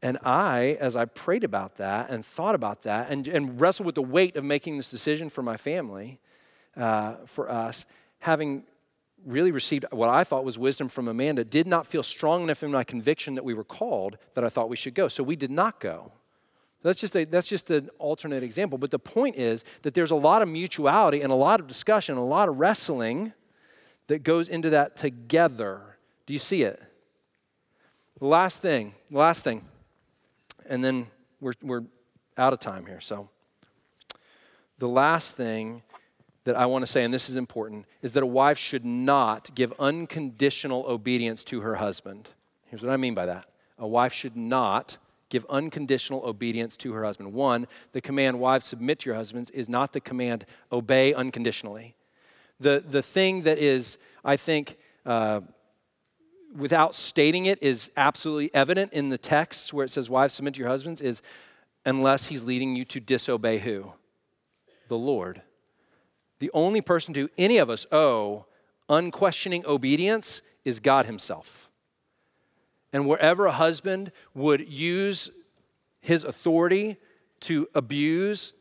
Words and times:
And 0.03 0.19
I, 0.25 0.77
as 0.81 0.97
I 0.97 1.05
prayed 1.05 1.45
about 1.45 1.77
that 1.77 2.11
and 2.11 2.27
thought 2.27 2.57
about 2.57 2.83
that 2.83 3.09
and, 3.09 3.29
and 3.29 3.61
wrestled 3.61 3.87
with 3.87 3.95
the 3.95 4.03
weight 4.03 4.35
of 4.35 4.45
making 4.45 4.77
this 4.77 4.91
decision 4.91 5.29
for 5.29 5.43
my 5.43 5.57
family, 5.57 6.19
uh, 6.77 7.15
for 7.25 7.49
us, 7.49 7.85
having 8.19 8.65
really 9.25 9.53
received 9.53 9.85
what 9.93 10.09
I 10.09 10.25
thought 10.25 10.45
was 10.45 10.59
wisdom 10.59 10.89
from 10.89 11.07
Amanda, 11.07 11.45
did 11.45 11.69
not 11.69 11.87
feel 11.87 12.03
strong 12.03 12.43
enough 12.43 12.65
in 12.65 12.73
my 12.73 12.83
conviction 12.83 13.37
that 13.37 13.45
we 13.45 13.55
were 13.55 13.63
called 13.63 14.19
that 14.35 14.45
I 14.45 14.49
thought 14.49 14.69
we 14.69 14.75
should 14.77 14.95
go. 14.95 15.07
So 15.07 15.23
we 15.23 15.37
did 15.37 15.53
not 15.53 15.79
go. 15.79 16.13
That's 16.83 17.01
just, 17.01 17.17
a, 17.17 17.25
that's 17.25 17.47
just 17.47 17.71
an 17.71 17.89
alternate 18.01 18.43
example. 18.43 18.79
But 18.79 18.91
the 18.91 18.99
point 18.99 19.37
is 19.37 19.65
that 19.83 19.95
there's 19.95 20.11
a 20.11 20.17
lot 20.17 20.43
of 20.43 20.49
mutuality 20.49 21.21
and 21.21 21.31
a 21.31 21.37
lot 21.37 21.61
of 21.61 21.69
discussion, 21.69 22.17
a 22.17 22.25
lot 22.25 22.49
of 22.49 22.59
wrestling 22.59 23.33
that 24.07 24.23
goes 24.23 24.49
into 24.49 24.71
that 24.71 24.97
together. 24.97 25.97
Do 26.27 26.33
you 26.33 26.39
see 26.39 26.63
it? 26.63 26.83
The 28.19 28.27
last 28.27 28.63
thing, 28.63 28.95
the 29.11 29.19
last 29.19 29.43
thing, 29.43 29.65
and 30.69 30.83
then 30.83 31.09
we're, 31.41 31.55
we're 31.63 31.83
out 32.37 32.53
of 32.53 32.61
time 32.61 32.87
here. 32.87 33.01
So, 33.01 33.29
the 34.79 34.89
last 34.89 35.37
thing 35.37 35.83
that 36.45 36.57
I 36.57 36.67
want 36.67 36.85
to 36.85 36.91
say, 36.91 37.05
and 37.05 37.13
this 37.13 37.29
is 37.29 37.37
important, 37.37 37.87
is 38.01 38.13
that 38.13 38.23
a 38.23 38.27
wife 38.27 38.59
should 38.59 38.85
not 38.85 39.55
give 39.55 39.73
unconditional 39.79 40.85
obedience 40.87 41.45
to 41.45 41.61
her 41.61 41.77
husband. 41.77 42.31
Here's 42.67 42.83
what 42.83 42.93
I 42.93 42.97
mean 42.97 43.15
by 43.15 43.27
that 43.27 43.47
a 43.79 43.87
wife 43.87 44.13
should 44.13 44.37
not 44.37 44.97
give 45.29 45.47
unconditional 45.49 46.23
obedience 46.25 46.77
to 46.77 46.93
her 46.93 47.05
husband. 47.05 47.33
One, 47.33 47.67
the 47.93 48.01
command, 48.01 48.39
wives, 48.39 48.67
submit 48.67 49.01
to 49.01 49.07
your 49.07 49.17
husbands, 49.17 49.51
is 49.51 49.69
not 49.69 49.93
the 49.93 50.01
command, 50.01 50.45
obey 50.71 51.15
unconditionally. 51.15 51.97
The, 52.61 52.83
the 52.87 53.03
thing 53.03 53.43
that 53.43 53.59
is, 53.59 53.99
I 54.25 54.37
think, 54.37 54.77
uh, 55.05 55.41
without 56.55 56.95
stating 56.95 57.47
it, 57.47 57.63
is 57.63 57.91
absolutely 57.97 58.55
evident 58.55 58.93
in 58.93 59.09
the 59.09 59.19
text 59.19 59.73
where 59.73 59.85
it 59.85 59.91
says, 59.91 60.09
Wives, 60.09 60.35
submit 60.35 60.55
to 60.55 60.61
your 60.61 60.69
husbands, 60.69 61.01
is 61.01 61.23
unless 61.85 62.27
he's 62.27 62.45
leading 62.45 62.77
you 62.77 62.85
to 62.87 63.01
disobey 63.01 63.59
who? 63.59 63.93
The 64.89 64.99
Lord. 64.99 65.43
The 66.39 66.51
only 66.55 66.81
person 66.81 67.15
to 67.15 67.29
any 67.39 67.59
of 67.59 67.71
us 67.71 67.87
owe 67.91 68.47
unquestioning 68.89 69.65
obedience 69.67 70.43
is 70.65 70.81
God 70.81 71.07
Himself. 71.07 71.69
And 72.93 73.07
wherever 73.07 73.47
a 73.47 73.53
husband 73.53 74.13
would 74.35 74.71
use 74.71 75.31
his 76.03 76.25
authority 76.25 76.97
to 77.41 77.69
abuse 77.75 78.53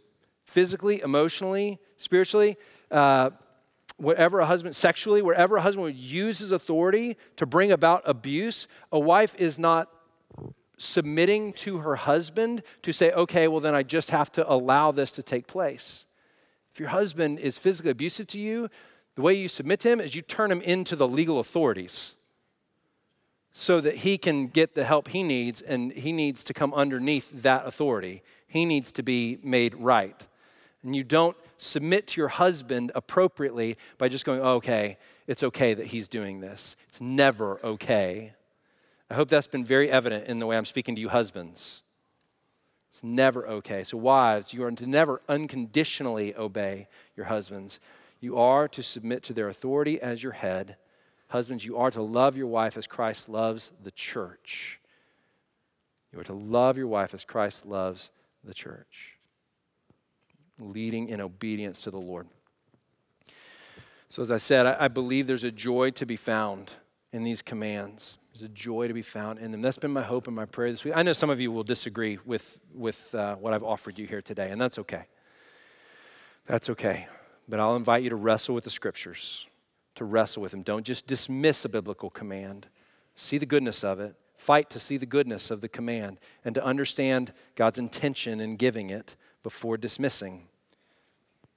physically, 0.45 1.01
emotionally, 1.01 1.79
spiritually, 1.97 2.55
uh, 2.91 3.31
whatever 4.01 4.39
a 4.39 4.45
husband, 4.45 4.75
sexually, 4.75 5.21
wherever 5.21 5.57
a 5.57 5.61
husband 5.61 5.83
would 5.83 5.95
use 5.95 6.39
his 6.39 6.51
authority 6.51 7.17
to 7.35 7.45
bring 7.45 7.71
about 7.71 8.01
abuse, 8.05 8.67
a 8.91 8.99
wife 8.99 9.35
is 9.37 9.59
not 9.59 9.89
submitting 10.77 11.53
to 11.53 11.77
her 11.77 11.95
husband 11.95 12.63
to 12.81 12.91
say, 12.91 13.11
okay, 13.11 13.47
well, 13.47 13.59
then 13.59 13.75
I 13.75 13.83
just 13.83 14.09
have 14.09 14.31
to 14.33 14.51
allow 14.51 14.91
this 14.91 15.11
to 15.13 15.23
take 15.23 15.45
place. 15.45 16.05
If 16.73 16.79
your 16.79 16.89
husband 16.89 17.39
is 17.39 17.57
physically 17.57 17.91
abusive 17.91 18.27
to 18.27 18.39
you, 18.39 18.69
the 19.15 19.21
way 19.21 19.33
you 19.33 19.47
submit 19.47 19.79
to 19.81 19.89
him 19.89 19.99
is 19.99 20.15
you 20.15 20.21
turn 20.21 20.51
him 20.51 20.61
into 20.61 20.95
the 20.95 21.07
legal 21.07 21.39
authorities 21.39 22.15
so 23.53 23.81
that 23.81 23.97
he 23.97 24.17
can 24.17 24.47
get 24.47 24.73
the 24.73 24.85
help 24.85 25.09
he 25.09 25.21
needs 25.21 25.61
and 25.61 25.91
he 25.91 26.11
needs 26.11 26.43
to 26.45 26.53
come 26.53 26.73
underneath 26.73 27.29
that 27.43 27.67
authority. 27.67 28.23
He 28.47 28.65
needs 28.65 28.91
to 28.93 29.03
be 29.03 29.37
made 29.43 29.75
right. 29.75 30.25
And 30.83 30.95
you 30.95 31.03
don't 31.03 31.37
submit 31.61 32.07
to 32.07 32.19
your 32.19 32.29
husband 32.29 32.91
appropriately 32.95 33.77
by 33.97 34.09
just 34.09 34.25
going, 34.25 34.41
oh, 34.41 34.55
okay, 34.55 34.97
it's 35.27 35.43
okay 35.43 35.73
that 35.73 35.87
he's 35.87 36.07
doing 36.07 36.39
this. 36.39 36.75
It's 36.89 36.99
never 36.99 37.63
okay. 37.63 38.33
I 39.09 39.13
hope 39.13 39.29
that's 39.29 39.47
been 39.47 39.63
very 39.63 39.89
evident 39.89 40.25
in 40.25 40.39
the 40.39 40.47
way 40.47 40.57
I'm 40.57 40.65
speaking 40.65 40.95
to 40.95 41.01
you, 41.01 41.09
husbands. 41.09 41.83
It's 42.89 43.03
never 43.03 43.47
okay. 43.47 43.83
So, 43.83 43.97
wives, 43.97 44.53
you 44.53 44.63
are 44.63 44.71
to 44.71 44.87
never 44.87 45.21
unconditionally 45.29 46.35
obey 46.35 46.87
your 47.15 47.27
husbands. 47.27 47.79
You 48.19 48.37
are 48.37 48.67
to 48.67 48.83
submit 48.83 49.23
to 49.23 49.33
their 49.33 49.47
authority 49.47 50.01
as 50.01 50.23
your 50.23 50.33
head. 50.33 50.77
Husbands, 51.29 51.63
you 51.63 51.77
are 51.77 51.91
to 51.91 52.01
love 52.01 52.35
your 52.35 52.47
wife 52.47 52.75
as 52.75 52.87
Christ 52.87 53.29
loves 53.29 53.71
the 53.81 53.91
church. 53.91 54.79
You 56.11 56.19
are 56.19 56.25
to 56.25 56.33
love 56.33 56.77
your 56.77 56.87
wife 56.87 57.13
as 57.13 57.23
Christ 57.23 57.65
loves 57.65 58.09
the 58.43 58.53
church 58.53 59.10
leading 60.61 61.09
in 61.09 61.19
obedience 61.19 61.81
to 61.81 61.91
the 61.91 61.99
Lord. 61.99 62.27
So, 64.09 64.21
as 64.21 64.29
I 64.29 64.37
said, 64.37 64.65
I, 64.65 64.85
I 64.85 64.87
believe 64.87 65.27
there's 65.27 65.43
a 65.43 65.51
joy 65.51 65.91
to 65.91 66.05
be 66.05 66.15
found 66.15 66.71
in 67.13 67.23
these 67.23 67.41
commands. 67.41 68.17
There's 68.33 68.43
a 68.43 68.49
joy 68.49 68.87
to 68.87 68.93
be 68.93 69.01
found 69.01 69.39
in 69.39 69.51
them. 69.51 69.61
That's 69.61 69.77
been 69.77 69.91
my 69.91 70.03
hope 70.03 70.27
and 70.27 70.35
my 70.35 70.45
prayer 70.45 70.71
this 70.71 70.83
week. 70.83 70.93
I 70.95 71.03
know 71.03 71.13
some 71.13 71.29
of 71.29 71.39
you 71.39 71.51
will 71.51 71.63
disagree 71.63 72.17
with, 72.25 72.59
with 72.73 73.13
uh, 73.13 73.35
what 73.35 73.53
I've 73.53 73.63
offered 73.63 73.99
you 73.99 74.07
here 74.07 74.21
today, 74.21 74.51
and 74.51 74.59
that's 74.59 74.79
okay. 74.79 75.05
That's 76.45 76.69
okay. 76.69 77.07
But 77.47 77.59
I'll 77.59 77.75
invite 77.75 78.03
you 78.03 78.09
to 78.09 78.15
wrestle 78.15 78.55
with 78.55 78.63
the 78.63 78.69
scriptures, 78.69 79.47
to 79.95 80.05
wrestle 80.05 80.41
with 80.41 80.51
them. 80.51 80.61
Don't 80.61 80.85
just 80.85 81.07
dismiss 81.07 81.65
a 81.65 81.69
biblical 81.69 82.09
command, 82.09 82.67
see 83.15 83.37
the 83.37 83.45
goodness 83.45 83.83
of 83.83 83.99
it, 83.99 84.15
fight 84.35 84.69
to 84.71 84.79
see 84.79 84.97
the 84.97 85.05
goodness 85.05 85.51
of 85.51 85.61
the 85.61 85.69
command, 85.69 86.19
and 86.43 86.55
to 86.55 86.63
understand 86.63 87.33
God's 87.55 87.79
intention 87.79 88.39
in 88.39 88.55
giving 88.55 88.89
it 88.89 89.15
before 89.43 89.77
dismissing 89.77 90.47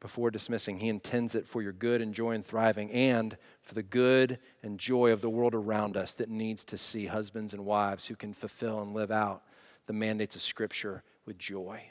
before 0.05 0.31
dismissing. 0.31 0.81
He 0.81 0.91
intends 0.91 1.35
it 1.35 1.47
for 1.47 1.63
your 1.63 1.73
good 1.73 2.03
and 2.03 2.13
joy 2.13 2.33
and 2.33 2.45
thriving, 2.45 2.91
and 2.91 3.39
for 3.63 3.73
the 3.73 3.83
good 3.83 4.39
and 4.63 4.79
joy 4.79 5.11
of 5.13 5.23
the 5.23 5.31
world 5.31 5.55
around 5.55 5.97
us 5.97 6.13
that 6.13 6.29
needs 6.29 6.63
to 6.67 6.77
see 6.77 7.07
husbands 7.07 7.55
and 7.55 7.65
wives 7.65 8.05
who 8.09 8.15
can 8.15 8.35
fulfill 8.35 8.83
and 8.83 8.93
live 8.93 9.11
out 9.11 9.45
the 9.87 9.95
mandates 9.95 10.37
of 10.37 10.43
Scripture 10.43 11.03
with 11.25 11.39
joy. 11.39 11.89